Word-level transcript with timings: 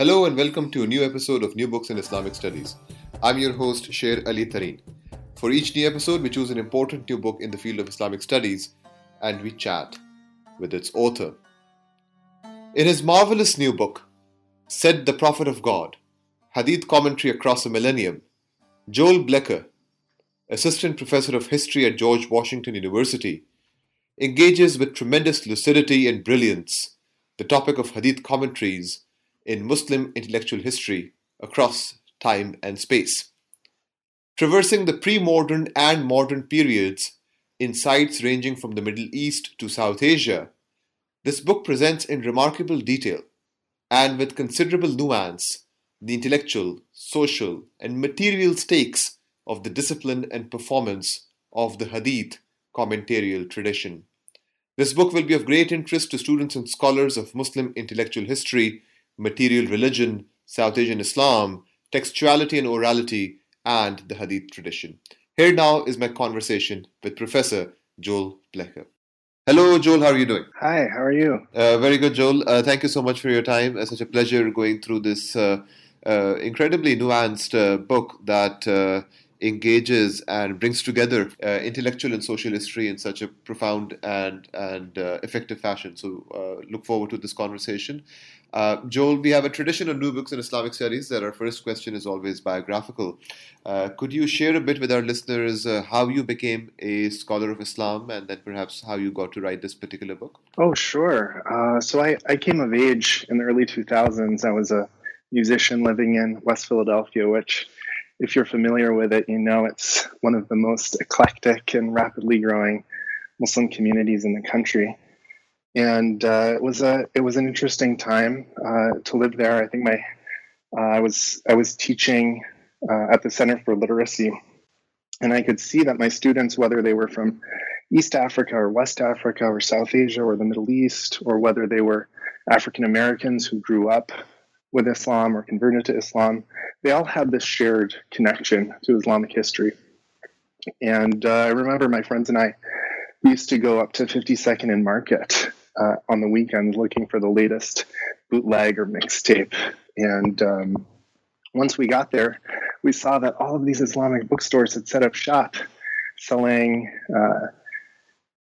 Hello 0.00 0.24
and 0.24 0.34
welcome 0.34 0.70
to 0.70 0.82
a 0.82 0.86
new 0.86 1.04
episode 1.04 1.42
of 1.44 1.54
New 1.54 1.68
Books 1.68 1.90
in 1.90 1.98
Islamic 1.98 2.34
Studies. 2.34 2.76
I'm 3.22 3.36
your 3.36 3.52
host, 3.52 3.92
Sher 3.92 4.22
Ali 4.26 4.46
Tareen. 4.46 4.80
For 5.34 5.50
each 5.50 5.76
new 5.76 5.86
episode, 5.86 6.22
we 6.22 6.30
choose 6.30 6.48
an 6.48 6.56
important 6.56 7.06
new 7.06 7.18
book 7.18 7.36
in 7.42 7.50
the 7.50 7.58
field 7.58 7.80
of 7.80 7.88
Islamic 7.90 8.22
studies 8.22 8.70
and 9.20 9.42
we 9.42 9.50
chat 9.50 9.98
with 10.58 10.72
its 10.72 10.90
author. 10.94 11.34
In 12.74 12.86
his 12.86 13.02
marvelous 13.02 13.58
new 13.58 13.74
book, 13.74 14.08
Said 14.68 15.04
the 15.04 15.12
Prophet 15.12 15.46
of 15.46 15.60
God 15.60 15.98
Hadith 16.54 16.88
Commentary 16.88 17.30
Across 17.34 17.66
a 17.66 17.68
Millennium, 17.68 18.22
Joel 18.88 19.22
Blecher, 19.24 19.66
assistant 20.48 20.96
professor 20.96 21.36
of 21.36 21.48
history 21.48 21.84
at 21.84 21.98
George 21.98 22.30
Washington 22.30 22.74
University, 22.74 23.44
engages 24.18 24.78
with 24.78 24.94
tremendous 24.94 25.46
lucidity 25.46 26.08
and 26.08 26.24
brilliance 26.24 26.96
the 27.36 27.44
topic 27.44 27.76
of 27.76 27.90
Hadith 27.90 28.22
commentaries 28.22 29.00
in 29.44 29.66
Muslim 29.66 30.12
intellectual 30.14 30.60
history 30.60 31.12
across 31.40 31.98
time 32.20 32.56
and 32.62 32.78
space. 32.78 33.30
Traversing 34.36 34.84
the 34.84 34.92
pre 34.92 35.18
modern 35.18 35.68
and 35.76 36.04
modern 36.04 36.44
periods 36.44 37.12
in 37.58 37.74
sites 37.74 38.22
ranging 38.22 38.56
from 38.56 38.72
the 38.72 38.82
Middle 38.82 39.08
East 39.12 39.58
to 39.58 39.68
South 39.68 40.02
Asia, 40.02 40.48
this 41.24 41.40
book 41.40 41.64
presents 41.64 42.06
in 42.06 42.22
remarkable 42.22 42.80
detail 42.80 43.20
and 43.90 44.18
with 44.18 44.36
considerable 44.36 44.88
nuance 44.88 45.64
the 46.00 46.14
intellectual, 46.14 46.80
social, 46.92 47.64
and 47.78 48.00
material 48.00 48.56
stakes 48.56 49.18
of 49.46 49.62
the 49.62 49.70
discipline 49.70 50.26
and 50.30 50.50
performance 50.50 51.26
of 51.52 51.78
the 51.78 51.84
Hadith 51.86 52.38
commentarial 52.74 53.50
tradition. 53.50 54.04
This 54.78 54.94
book 54.94 55.12
will 55.12 55.24
be 55.24 55.34
of 55.34 55.44
great 55.44 55.72
interest 55.72 56.10
to 56.12 56.18
students 56.18 56.56
and 56.56 56.66
scholars 56.68 57.18
of 57.18 57.34
Muslim 57.34 57.74
intellectual 57.76 58.24
history 58.24 58.82
material 59.18 59.66
religion, 59.70 60.26
South 60.46 60.78
Asian 60.78 61.00
Islam, 61.00 61.64
textuality 61.92 62.58
and 62.58 62.66
orality, 62.66 63.36
and 63.64 64.02
the 64.08 64.14
Hadith 64.14 64.50
tradition. 64.50 64.98
Here 65.36 65.52
now 65.52 65.84
is 65.84 65.98
my 65.98 66.08
conversation 66.08 66.86
with 67.02 67.16
Professor 67.16 67.72
Joel 67.98 68.38
Blecher. 68.52 68.86
Hello, 69.46 69.78
Joel. 69.78 70.00
How 70.00 70.08
are 70.08 70.18
you 70.18 70.26
doing? 70.26 70.44
Hi. 70.60 70.86
How 70.92 71.02
are 71.02 71.12
you? 71.12 71.46
Uh, 71.54 71.78
very 71.78 71.98
good, 71.98 72.14
Joel. 72.14 72.48
Uh, 72.48 72.62
thank 72.62 72.82
you 72.82 72.88
so 72.88 73.02
much 73.02 73.20
for 73.20 73.30
your 73.30 73.42
time. 73.42 73.76
It's 73.76 73.90
such 73.90 74.00
a 74.00 74.06
pleasure 74.06 74.50
going 74.50 74.80
through 74.80 75.00
this 75.00 75.34
uh, 75.34 75.62
uh 76.06 76.36
incredibly 76.36 76.96
nuanced 76.96 77.54
uh, 77.54 77.76
book 77.78 78.20
that 78.24 78.68
uh, 78.68 79.02
engages 79.40 80.20
and 80.28 80.60
brings 80.60 80.82
together 80.82 81.30
intellectual 81.42 82.12
and 82.12 82.22
social 82.22 82.52
history 82.52 82.86
in 82.88 82.98
such 82.98 83.22
a 83.22 83.28
profound 83.28 83.98
and 84.02 84.46
and 84.54 84.92
effective 85.24 85.58
fashion. 85.58 85.96
So, 85.96 86.08
look 86.70 86.84
forward 86.84 87.10
to 87.10 87.16
this 87.16 87.32
conversation. 87.32 88.04
Uh, 88.52 88.78
Joel, 88.88 89.16
we 89.16 89.30
have 89.30 89.44
a 89.44 89.48
tradition 89.48 89.88
of 89.88 89.98
new 89.98 90.12
books 90.12 90.32
in 90.32 90.38
Islamic 90.38 90.74
studies 90.74 91.08
that 91.08 91.22
our 91.22 91.32
first 91.32 91.62
question 91.62 91.94
is 91.94 92.06
always 92.06 92.40
biographical. 92.40 93.18
Uh, 93.64 93.90
could 93.90 94.12
you 94.12 94.26
share 94.26 94.56
a 94.56 94.60
bit 94.60 94.80
with 94.80 94.90
our 94.90 95.02
listeners 95.02 95.66
uh, 95.66 95.82
how 95.82 96.08
you 96.08 96.24
became 96.24 96.72
a 96.80 97.10
scholar 97.10 97.50
of 97.50 97.60
Islam 97.60 98.10
and 98.10 98.26
then 98.26 98.40
perhaps 98.44 98.82
how 98.84 98.96
you 98.96 99.12
got 99.12 99.32
to 99.32 99.40
write 99.40 99.62
this 99.62 99.74
particular 99.74 100.14
book? 100.16 100.40
Oh, 100.58 100.74
sure. 100.74 101.42
Uh, 101.48 101.80
so 101.80 102.02
I, 102.02 102.16
I 102.28 102.36
came 102.36 102.60
of 102.60 102.74
age 102.74 103.24
in 103.28 103.38
the 103.38 103.44
early 103.44 103.66
2000s. 103.66 104.44
I 104.44 104.50
was 104.50 104.72
a 104.72 104.88
musician 105.30 105.84
living 105.84 106.16
in 106.16 106.40
West 106.42 106.66
Philadelphia, 106.66 107.28
which, 107.28 107.68
if 108.18 108.34
you're 108.34 108.44
familiar 108.44 108.92
with 108.92 109.12
it, 109.12 109.28
you 109.28 109.38
know 109.38 109.64
it's 109.64 110.08
one 110.22 110.34
of 110.34 110.48
the 110.48 110.56
most 110.56 111.00
eclectic 111.00 111.74
and 111.74 111.94
rapidly 111.94 112.40
growing 112.40 112.82
Muslim 113.38 113.68
communities 113.68 114.24
in 114.24 114.34
the 114.34 114.42
country 114.42 114.98
and 115.74 116.24
uh, 116.24 116.52
it 116.54 116.62
was 116.62 116.82
a 116.82 117.06
it 117.14 117.20
was 117.20 117.36
an 117.36 117.46
interesting 117.46 117.96
time 117.96 118.46
uh, 118.64 118.98
to 119.04 119.16
live 119.16 119.36
there. 119.36 119.62
I 119.62 119.66
think 119.68 119.84
my 119.84 120.04
uh, 120.76 120.96
I 120.96 121.00
was 121.00 121.42
I 121.48 121.54
was 121.54 121.76
teaching 121.76 122.42
uh, 122.88 123.06
at 123.12 123.22
the 123.22 123.30
Center 123.30 123.60
for 123.64 123.76
Literacy, 123.76 124.32
and 125.20 125.32
I 125.32 125.42
could 125.42 125.60
see 125.60 125.84
that 125.84 125.98
my 125.98 126.08
students, 126.08 126.58
whether 126.58 126.82
they 126.82 126.94
were 126.94 127.08
from 127.08 127.40
East 127.92 128.14
Africa 128.14 128.56
or 128.56 128.70
West 128.70 129.00
Africa 129.00 129.44
or 129.44 129.60
South 129.60 129.94
Asia 129.94 130.22
or 130.22 130.36
the 130.36 130.44
Middle 130.44 130.70
East, 130.70 131.22
or 131.24 131.38
whether 131.38 131.66
they 131.66 131.80
were 131.80 132.08
African 132.50 132.84
Americans 132.84 133.46
who 133.46 133.60
grew 133.60 133.88
up 133.88 134.10
with 134.72 134.88
Islam 134.88 135.36
or 135.36 135.42
converted 135.42 135.84
to 135.86 135.96
Islam, 135.96 136.44
they 136.82 136.92
all 136.92 137.04
had 137.04 137.30
this 137.30 137.44
shared 137.44 137.94
connection 138.10 138.74
to 138.84 138.96
Islamic 138.96 139.32
history. 139.32 139.72
And 140.80 141.24
uh, 141.24 141.30
I 141.30 141.48
remember 141.48 141.88
my 141.88 142.02
friends 142.02 142.28
and 142.28 142.38
I 142.38 142.54
used 143.24 143.48
to 143.48 143.58
go 143.58 143.80
up 143.80 143.92
to 143.94 144.06
52nd 144.06 144.72
and 144.72 144.84
Market 144.84 145.50
uh, 145.78 145.96
on 146.08 146.20
the 146.20 146.28
weekends 146.28 146.76
looking 146.76 147.06
for 147.06 147.20
the 147.20 147.28
latest 147.28 147.84
bootleg 148.30 148.78
or 148.78 148.86
mixtape. 148.86 149.54
And 149.96 150.40
um, 150.42 150.86
once 151.54 151.76
we 151.76 151.86
got 151.86 152.10
there, 152.10 152.40
we 152.82 152.92
saw 152.92 153.18
that 153.18 153.36
all 153.36 153.56
of 153.56 153.64
these 153.64 153.80
Islamic 153.80 154.28
bookstores 154.28 154.74
had 154.74 154.88
set 154.88 155.02
up 155.02 155.14
shop 155.14 155.56
selling 156.18 156.92
uh, 157.14 157.46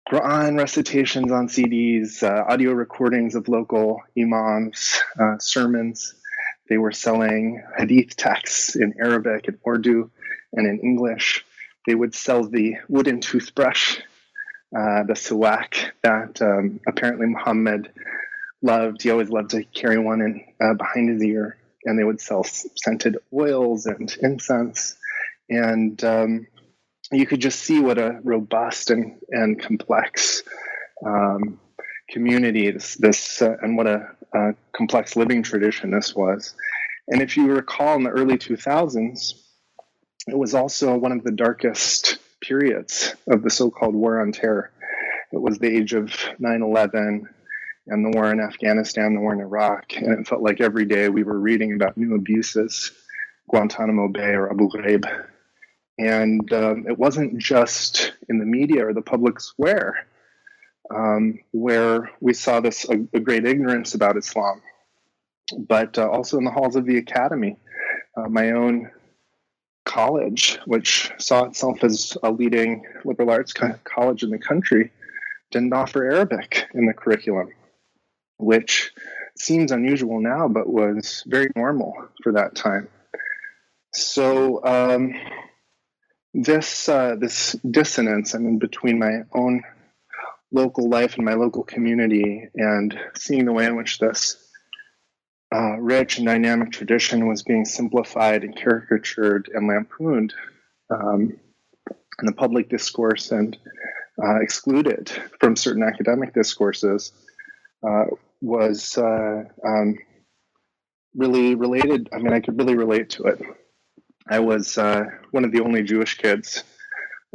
Quran 0.10 0.58
recitations 0.58 1.32
on 1.32 1.48
CDs, 1.48 2.24
uh, 2.24 2.46
audio 2.52 2.72
recordings 2.72 3.36
of 3.36 3.48
local 3.48 4.02
imams, 4.18 5.00
uh, 5.20 5.38
sermons. 5.38 6.16
They 6.70 6.78
were 6.78 6.92
selling 6.92 7.64
hadith 7.78 8.16
texts 8.16 8.76
in 8.76 8.94
Arabic 9.00 9.48
and 9.48 9.58
Urdu 9.68 10.09
and 10.54 10.68
in 10.68 10.80
English. 10.80 11.46
They 11.86 11.96
would 11.96 12.16
sell 12.16 12.44
the 12.44 12.76
wooden 12.90 13.22
toothbrush 13.22 14.00
uh, 14.75 15.03
the 15.03 15.13
siwak 15.13 15.91
that 16.03 16.41
um, 16.41 16.79
apparently 16.88 17.28
Muhammad 17.28 17.91
loved. 18.61 19.01
He 19.01 19.11
always 19.11 19.29
loved 19.29 19.51
to 19.51 19.63
carry 19.63 19.97
one 19.97 20.22
in 20.22 20.44
uh, 20.61 20.73
behind 20.73 21.09
his 21.09 21.23
ear, 21.23 21.57
and 21.85 21.97
they 21.97 22.03
would 22.03 22.19
sell 22.19 22.44
scented 22.44 23.17
oils 23.33 23.85
and 23.85 24.16
incense. 24.22 24.95
And 25.50 26.03
um, 26.03 26.47
you 27.11 27.25
could 27.25 27.39
just 27.39 27.59
see 27.59 27.79
what 27.79 27.97
a 27.97 28.19
robust 28.23 28.89
and, 28.89 29.19
and 29.29 29.61
complex 29.61 30.44
um, 31.05 31.59
community 32.09 32.72
this, 32.72 32.95
this 32.95 33.41
uh, 33.41 33.55
and 33.61 33.78
what 33.78 33.88
a, 33.88 34.09
a 34.34 34.55
complex 34.75 35.16
living 35.16 35.44
tradition 35.44 35.91
this 35.91 36.16
was. 36.16 36.55
And 37.07 37.22
if 37.22 37.38
you 37.38 37.47
recall, 37.47 37.95
in 37.95 38.03
the 38.03 38.09
early 38.09 38.38
2000s, 38.38 39.34
it 40.28 40.38
was 40.38 40.53
also 40.53 40.97
one 40.97 41.13
of 41.13 41.23
the 41.23 41.31
darkest 41.31 42.17
periods 42.42 43.16
of 43.28 43.44
the 43.44 43.50
so 43.50 43.70
called 43.70 43.96
War 43.96 44.22
on 44.22 44.31
Terror. 44.31 44.72
It 45.31 45.42
was 45.42 45.59
the 45.59 45.68
age 45.68 45.94
of 45.94 46.14
9 46.40 46.62
11 46.62 47.28
and 47.88 48.06
the 48.06 48.18
war 48.18 48.31
in 48.31 48.40
Afghanistan, 48.40 49.14
the 49.14 49.22
war 49.22 49.34
in 49.34 49.40
Iraq. 49.40 49.96
And 49.96 50.20
it 50.20 50.28
felt 50.28 50.42
like 50.42 50.62
every 50.62 50.86
day 50.86 51.09
we 51.09 51.24
were 51.24 51.40
reading 51.40 51.74
about 51.74 51.97
new 51.97 52.16
abuses, 52.16 52.92
Guantanamo 53.50 54.09
Bay 54.09 54.34
or 54.34 54.52
Abu 54.52 54.70
Ghraib. 54.70 55.06
And 55.97 56.52
um, 56.53 56.86
it 56.88 56.97
wasn't 56.97 57.38
just 57.38 58.14
in 58.30 58.40
the 58.40 58.46
media 58.46 58.88
or 58.88 58.94
the 58.94 59.02
public 59.02 59.40
square 59.40 60.06
um, 60.94 61.40
where 61.52 62.11
we 62.22 62.34
saw 62.34 62.59
this 62.59 62.88
a, 62.90 62.94
a, 63.14 63.20
great 63.20 63.46
ignorance 63.46 63.94
about 63.94 64.16
Islam, 64.16 64.61
but 65.58 65.97
uh, 65.97 66.09
also 66.09 66.38
in 66.38 66.46
the 66.46 66.52
halls 66.52 66.76
of 66.76 66.85
the 66.85 66.97
academy. 66.97 67.58
Uh, 68.16 68.29
my 68.29 68.52
own 68.52 68.90
college, 69.87 70.59
which 70.66 71.11
saw 71.17 71.45
itself 71.45 71.84
as 71.84 72.17
a 72.22 72.29
leading 72.29 72.84
liberal 73.05 73.31
arts 73.31 73.53
college 73.53 74.22
in 74.22 74.29
the 74.29 74.37
country, 74.37 74.91
didn't 75.51 75.73
offer 75.73 76.03
Arabic 76.03 76.67
in 76.73 76.85
the 76.85 76.93
curriculum, 76.93 77.49
which 78.37 78.91
seems 79.37 79.72
unusual 79.72 80.19
now, 80.19 80.47
but 80.47 80.67
was 80.67 81.23
very 81.25 81.47
normal 81.55 81.95
for 82.22 82.34
that 82.34 82.53
time. 82.53 82.89
So 83.93 84.63
um, 84.66 85.16
this 86.34 86.89
uh, 86.89 87.16
this 87.17 87.53
dissonance, 87.72 88.35
I 88.35 88.39
mean, 88.39 88.59
between 88.59 88.99
my 88.99 89.22
own 89.34 89.63
local 90.51 90.89
life 90.89 91.16
and 91.16 91.25
my 91.25 91.34
local 91.34 91.63
community, 91.63 92.47
and 92.55 92.99
seeing 93.16 93.45
the 93.45 93.53
way 93.53 93.66
in 93.66 93.75
which 93.78 93.99
this 93.99 94.47
uh, 95.53 95.78
rich 95.79 96.17
and 96.17 96.28
dynamic 96.28 96.72
tradition 96.72 97.28
was 97.28 97.44
being 97.44 97.66
simplified 97.66 98.44
and 98.44 98.55
caricatured 98.55 99.49
and 99.53 99.67
lampooned 99.67 100.34
um, 100.90 101.38
in 102.20 102.26
the 102.26 102.34
public 102.34 102.70
discourse 102.70 103.32
and 103.32 103.58
uh, 104.22 104.40
excluded 104.41 105.09
from 105.40 105.55
certain 105.55 105.84
academic 105.84 106.34
discourses 106.34 107.11
uh, 107.88 108.05
was 108.41 108.97
uh, 108.97 109.44
um, 109.66 109.97
really 111.16 111.55
related. 111.55 112.09
I 112.14 112.17
mean, 112.17 112.34
I 112.34 112.40
could 112.40 112.58
really 112.58 112.76
relate 112.76 113.09
to 113.11 113.23
it. 113.26 113.41
I 114.29 114.40
was 114.40 114.78
uh, 114.78 115.05
one 115.32 115.46
of 115.46 115.52
the 115.52 115.61
only 115.61 115.84
Jewish 115.84 116.17
kids 116.17 116.64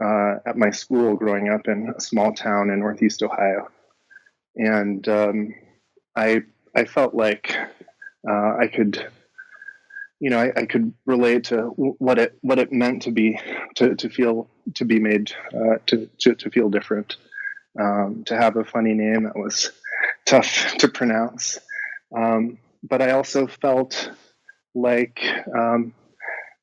uh, 0.03 0.35
at 0.45 0.57
my 0.57 0.71
school 0.71 1.17
growing 1.17 1.49
up 1.49 1.69
in 1.69 1.93
a 1.97 2.01
small 2.01 2.33
town 2.35 2.71
in 2.71 2.81
Northeast 2.81 3.23
Ohio, 3.23 3.69
and 4.57 5.07
um, 5.09 5.55
I 6.17 6.43
I 6.75 6.85
felt 6.85 7.15
like 7.15 7.57
uh, 8.29 8.57
I 8.61 8.69
could, 8.69 9.11
you 10.21 10.31
know, 10.31 10.39
I, 10.39 10.53
I, 10.57 10.67
could 10.67 10.93
relate 11.07 11.45
to 11.45 11.63
what 11.67 12.19
it 12.19 12.39
what 12.43 12.59
it 12.59 12.73
meant 12.73 13.03
to 13.03 13.11
be 13.11 13.39
to, 13.77 13.95
to 13.97 14.09
feel 14.09 14.49
to 14.75 14.85
be 14.85 15.01
made 15.01 15.33
uh, 15.55 15.79
to, 15.87 16.09
to, 16.21 16.35
to 16.35 16.51
feel 16.51 16.71
different, 16.71 17.17
um, 17.81 18.23
to 18.27 18.37
have 18.37 18.57
a 18.57 18.65
funny 18.65 18.95
name 18.95 19.25
that 19.25 19.37
was 19.37 19.71
tough 20.27 20.75
to 20.79 20.89
pronounce, 20.89 21.59
um, 22.17 22.59
but 22.83 23.03
I 23.03 23.13
also 23.13 23.47
felt 23.47 24.11
like 24.75 25.21
um, 25.57 25.95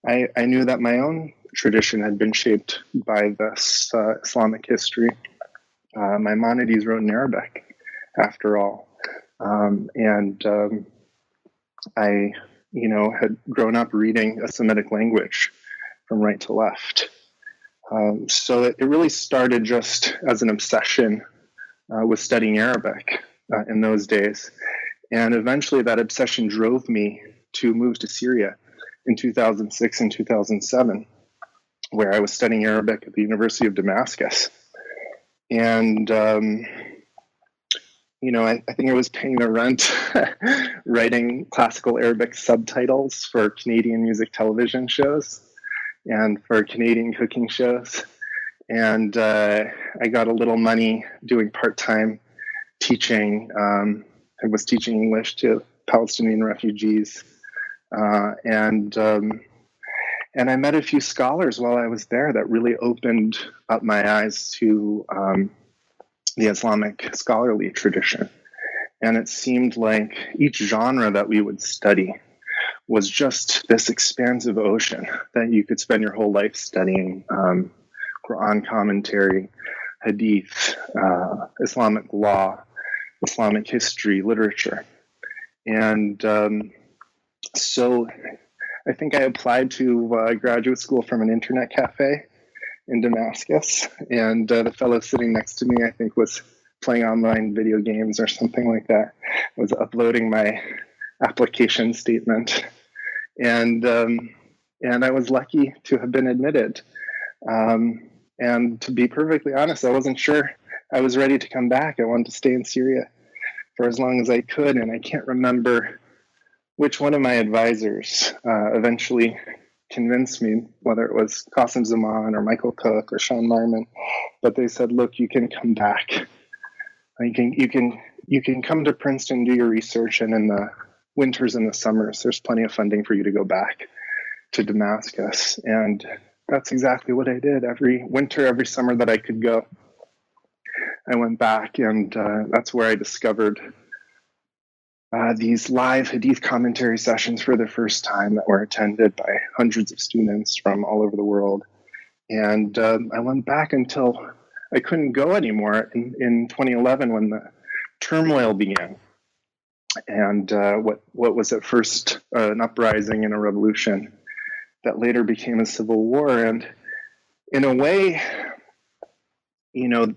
I, 0.07 0.27
I 0.35 0.45
knew 0.45 0.65
that 0.65 0.79
my 0.79 0.99
own 0.99 1.33
tradition 1.55 2.01
had 2.01 2.17
been 2.17 2.33
shaped 2.33 2.79
by 2.93 3.35
this 3.37 3.91
uh, 3.93 4.19
Islamic 4.23 4.65
history. 4.67 5.09
Uh, 5.95 6.17
Maimonides 6.19 6.85
wrote 6.85 7.01
in 7.01 7.09
Arabic, 7.09 7.75
after 8.17 8.57
all. 8.57 8.87
Um, 9.39 9.89
and 9.95 10.45
um, 10.45 10.85
I, 11.97 12.31
you 12.71 12.89
know, 12.89 13.11
had 13.11 13.37
grown 13.49 13.75
up 13.75 13.93
reading 13.93 14.41
a 14.43 14.51
Semitic 14.51 14.91
language 14.91 15.51
from 16.07 16.19
right 16.19 16.39
to 16.41 16.53
left. 16.53 17.09
Um, 17.91 18.27
so 18.29 18.63
it, 18.63 18.75
it, 18.79 18.85
really 18.85 19.09
started 19.09 19.63
just 19.63 20.15
as 20.27 20.41
an 20.41 20.49
obsession 20.49 21.23
uh, 21.91 22.05
with 22.05 22.19
studying 22.19 22.59
Arabic 22.59 23.23
uh, 23.53 23.63
in 23.67 23.81
those 23.81 24.05
days. 24.05 24.51
And 25.11 25.33
eventually 25.33 25.81
that 25.83 25.99
obsession 25.99 26.47
drove 26.47 26.87
me 26.87 27.21
to 27.53 27.73
move 27.73 27.97
to 27.99 28.07
Syria 28.07 28.57
in 29.07 29.15
2006 29.15 30.01
and 30.01 30.11
2007, 30.11 31.07
where 31.89 32.13
I 32.13 32.19
was 32.19 32.31
studying 32.31 32.65
Arabic 32.65 33.05
at 33.07 33.13
the 33.13 33.23
University 33.23 33.65
of 33.65 33.73
Damascus. 33.73 34.49
And, 35.49 36.11
um, 36.11 36.65
you 38.21 38.31
know, 38.31 38.43
I, 38.43 38.61
I, 38.67 38.73
think 38.73 38.89
I 38.89 38.93
was 38.93 39.09
paying 39.09 39.35
the 39.35 39.49
rent 39.49 39.91
writing 40.85 41.45
classical 41.51 41.97
Arabic 41.97 42.35
subtitles 42.35 43.25
for 43.25 43.49
Canadian 43.49 44.03
music 44.03 44.31
television 44.33 44.87
shows 44.87 45.41
and 46.05 46.43
for 46.45 46.63
Canadian 46.63 47.13
cooking 47.13 47.47
shows. 47.47 48.03
And 48.69 49.15
uh, 49.17 49.65
I 50.01 50.07
got 50.07 50.27
a 50.27 50.33
little 50.33 50.57
money 50.57 51.05
doing 51.25 51.49
part 51.49 51.77
time 51.77 52.19
teaching. 52.79 53.49
Um, 53.57 54.05
I 54.43 54.47
was 54.47 54.65
teaching 54.65 55.01
English 55.01 55.37
to 55.37 55.63
Palestinian 55.87 56.43
refugees 56.43 57.23
uh, 57.95 58.33
and 58.45 58.97
um, 58.97 59.41
and 60.35 60.49
I 60.49 60.55
met 60.55 60.75
a 60.75 60.81
few 60.81 61.01
scholars 61.01 61.59
while 61.59 61.77
I 61.77 61.87
was 61.87 62.05
there 62.05 62.31
that 62.31 62.49
really 62.49 62.75
opened 62.77 63.37
up 63.67 63.81
my 63.81 64.09
eyes 64.09 64.51
to 64.59 65.05
um, 65.09 65.49
the 66.35 66.47
Islamic 66.47 67.09
scholarly 67.13 67.69
tradition. 67.71 68.29
And 69.01 69.17
it 69.17 69.29
seemed 69.29 69.77
like 69.77 70.15
each 70.37 70.57
genre 70.57 71.11
that 71.11 71.29
we 71.29 71.41
would 71.41 71.61
study 71.61 72.15
was 72.87 73.09
just 73.09 73.67
this 73.67 73.89
expansive 73.89 74.57
ocean 74.57 75.07
that 75.33 75.51
you 75.51 75.63
could 75.63 75.79
spend 75.79 76.01
your 76.01 76.13
whole 76.13 76.31
life 76.31 76.55
studying 76.55 77.23
um, 77.29 77.71
Quran 78.27 78.67
commentary, 78.67 79.49
hadith, 80.03 80.75
uh, 80.99 81.47
Islamic 81.61 82.11
law, 82.11 82.61
Islamic 83.25 83.67
history, 83.67 84.21
literature. 84.21 84.85
And 85.65 86.23
um, 86.25 86.71
so 87.55 88.07
I 88.87 88.93
think 88.93 89.15
I 89.15 89.21
applied 89.21 89.71
to 89.71 90.15
uh, 90.15 90.33
graduate 90.33 90.79
school 90.79 91.01
from 91.01 91.21
an 91.21 91.29
internet 91.29 91.69
cafe 91.71 92.25
in 92.89 93.01
Damascus, 93.01 93.87
and 94.09 94.51
uh, 94.51 94.63
the 94.63 94.73
fellow 94.73 94.99
sitting 94.99 95.33
next 95.33 95.55
to 95.55 95.65
me, 95.65 95.83
I 95.85 95.91
think, 95.91 96.17
was 96.17 96.41
playing 96.81 97.03
online 97.03 97.53
video 97.53 97.79
games 97.79 98.19
or 98.19 98.27
something 98.27 98.69
like 98.69 98.87
that. 98.87 99.13
was 99.57 99.71
uploading 99.71 100.29
my 100.29 100.61
application 101.23 101.93
statement, 101.93 102.65
and 103.39 103.85
um, 103.85 104.29
and 104.81 105.05
I 105.05 105.11
was 105.11 105.29
lucky 105.29 105.73
to 105.85 105.97
have 105.97 106.11
been 106.11 106.27
admitted. 106.27 106.81
Um, 107.49 108.09
and 108.39 108.79
to 108.81 108.91
be 108.91 109.07
perfectly 109.07 109.53
honest, 109.53 109.85
I 109.85 109.91
wasn't 109.91 110.19
sure 110.19 110.51
I 110.93 111.01
was 111.01 111.17
ready 111.17 111.37
to 111.37 111.49
come 111.49 111.69
back. 111.69 111.99
I 111.99 112.05
wanted 112.05 112.27
to 112.27 112.31
stay 112.31 112.53
in 112.53 112.63
Syria 112.63 113.09
for 113.75 113.87
as 113.87 113.99
long 113.99 114.21
as 114.21 114.29
I 114.29 114.41
could, 114.41 114.77
and 114.77 114.91
I 114.91 114.99
can't 114.99 115.27
remember 115.27 115.99
which 116.77 116.99
one 116.99 117.13
of 117.13 117.21
my 117.21 117.33
advisors 117.33 118.33
uh, 118.45 118.73
eventually 118.73 119.37
convinced 119.89 120.41
me, 120.41 120.63
whether 120.81 121.05
it 121.05 121.15
was 121.15 121.45
Qasim 121.55 121.85
Zaman 121.85 122.35
or 122.35 122.41
Michael 122.41 122.71
Cook 122.71 123.11
or 123.11 123.19
Shaun 123.19 123.47
Marmon, 123.47 123.85
but 124.41 124.55
they 124.55 124.67
said, 124.67 124.91
"Look, 124.91 125.19
you 125.19 125.27
can 125.27 125.49
come 125.49 125.73
back. 125.73 126.09
You 127.21 127.33
can 127.33 127.51
you 127.51 127.67
can 127.67 127.99
you 128.27 128.41
can 128.41 128.61
come 128.61 128.85
to 128.85 128.93
Princeton, 128.93 129.43
do 129.43 129.53
your 129.53 129.67
research, 129.67 130.21
and 130.21 130.33
in 130.33 130.47
the 130.47 130.69
winters 131.17 131.55
and 131.55 131.67
the 131.67 131.73
summers, 131.73 132.23
there's 132.23 132.39
plenty 132.39 132.63
of 132.63 132.71
funding 132.71 133.03
for 133.03 133.13
you 133.13 133.23
to 133.23 133.31
go 133.31 133.43
back 133.43 133.89
to 134.53 134.63
Damascus." 134.63 135.59
And 135.61 136.01
that's 136.47 136.71
exactly 136.71 137.13
what 137.13 137.27
I 137.27 137.39
did. 137.39 137.65
Every 137.65 138.05
winter, 138.07 138.47
every 138.47 138.65
summer 138.65 138.95
that 138.95 139.09
I 139.09 139.17
could 139.17 139.41
go, 139.41 139.65
I 141.11 141.17
went 141.17 141.39
back, 141.39 141.77
and 141.77 142.15
uh, 142.15 142.43
that's 142.49 142.73
where 142.73 142.87
I 142.87 142.95
discovered 142.95 143.59
uh, 145.11 145.33
these 145.35 145.69
live 145.69 146.09
Hadith 146.09 146.41
commentary 146.41 146.97
sessions 146.97 147.41
for 147.41 147.57
the 147.57 147.67
first 147.67 148.03
time 148.03 148.35
that 148.35 148.47
were 148.47 148.61
attended 148.61 149.15
by 149.15 149.39
hundreds 149.57 149.91
of 149.91 149.99
students 149.99 150.57
from 150.57 150.85
all 150.85 151.01
over 151.01 151.15
the 151.15 151.23
world. 151.23 151.63
And 152.29 152.77
um, 152.77 153.11
I 153.15 153.19
went 153.19 153.45
back 153.45 153.73
until 153.73 154.31
I 154.73 154.79
couldn't 154.79 155.13
go 155.13 155.33
anymore 155.33 155.89
in, 155.95 156.13
in 156.19 156.47
2011 156.47 157.11
when 157.11 157.29
the 157.29 157.41
turmoil 157.99 158.53
began. 158.53 158.97
And 160.07 160.51
uh, 160.53 160.75
what, 160.75 161.01
what 161.13 161.35
was 161.35 161.53
at 161.53 161.65
first 161.65 162.19
uh, 162.35 162.51
an 162.51 162.61
uprising 162.61 163.25
and 163.25 163.33
a 163.33 163.37
revolution 163.37 164.13
that 164.83 164.99
later 164.99 165.23
became 165.23 165.59
a 165.59 165.65
civil 165.65 166.05
war. 166.05 166.45
And 166.45 166.67
in 167.51 167.63
a 167.63 167.73
way, 167.73 168.21
you 169.73 169.87
know, 169.87 170.13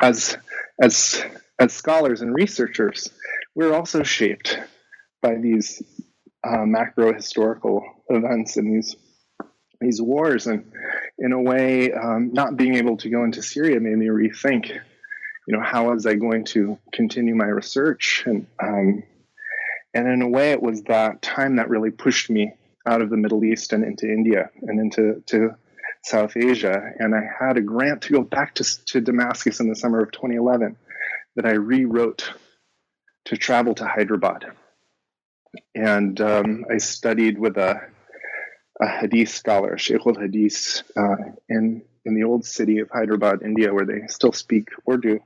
as, 0.00 0.36
as, 0.80 1.24
as 1.58 1.72
scholars 1.72 2.20
and 2.20 2.32
researchers, 2.32 3.10
we're 3.54 3.74
also 3.74 4.02
shaped 4.02 4.58
by 5.22 5.36
these 5.36 5.82
uh, 6.44 6.64
macro 6.64 7.12
historical 7.12 7.84
events 8.08 8.56
and 8.56 8.74
these 8.74 8.96
these 9.80 10.00
wars, 10.00 10.46
and 10.46 10.70
in 11.18 11.32
a 11.32 11.40
way, 11.40 11.90
um, 11.90 12.32
not 12.34 12.56
being 12.56 12.74
able 12.74 12.98
to 12.98 13.08
go 13.08 13.24
into 13.24 13.42
Syria 13.42 13.80
made 13.80 13.96
me 13.96 14.06
rethink. 14.06 14.68
You 14.68 15.56
know, 15.56 15.62
how 15.62 15.90
was 15.90 16.04
I 16.04 16.14
going 16.14 16.44
to 16.46 16.78
continue 16.92 17.34
my 17.34 17.46
research? 17.46 18.24
And 18.26 18.46
um, 18.62 19.02
and 19.94 20.06
in 20.06 20.22
a 20.22 20.28
way, 20.28 20.52
it 20.52 20.62
was 20.62 20.82
that 20.82 21.22
time 21.22 21.56
that 21.56 21.70
really 21.70 21.90
pushed 21.90 22.30
me 22.30 22.52
out 22.86 23.00
of 23.00 23.10
the 23.10 23.16
Middle 23.16 23.44
East 23.44 23.72
and 23.72 23.84
into 23.84 24.06
India 24.06 24.50
and 24.62 24.78
into 24.78 25.22
to 25.26 25.56
South 26.02 26.36
Asia. 26.36 26.92
And 26.98 27.14
I 27.14 27.22
had 27.38 27.56
a 27.56 27.62
grant 27.62 28.02
to 28.02 28.12
go 28.12 28.22
back 28.22 28.54
to, 28.56 28.84
to 28.86 29.00
Damascus 29.00 29.60
in 29.60 29.68
the 29.68 29.76
summer 29.76 30.00
of 30.02 30.12
2011 30.12 30.76
that 31.36 31.46
I 31.46 31.52
rewrote 31.52 32.32
to 33.30 33.36
travel 33.36 33.76
to 33.76 33.86
Hyderabad. 33.86 34.44
And 35.72 36.20
um, 36.20 36.64
I 36.68 36.78
studied 36.78 37.38
with 37.38 37.56
a, 37.58 37.80
a 38.80 38.88
Hadith 38.88 39.28
scholar, 39.28 39.78
Sheikh 39.78 40.04
al 40.04 40.14
Hadith, 40.14 40.82
uh, 40.96 41.14
in, 41.48 41.82
in 42.04 42.14
the 42.16 42.24
old 42.24 42.44
city 42.44 42.80
of 42.80 42.90
Hyderabad, 42.90 43.42
India, 43.42 43.72
where 43.72 43.86
they 43.86 44.08
still 44.08 44.32
speak 44.32 44.68
Urdu. 44.90 45.20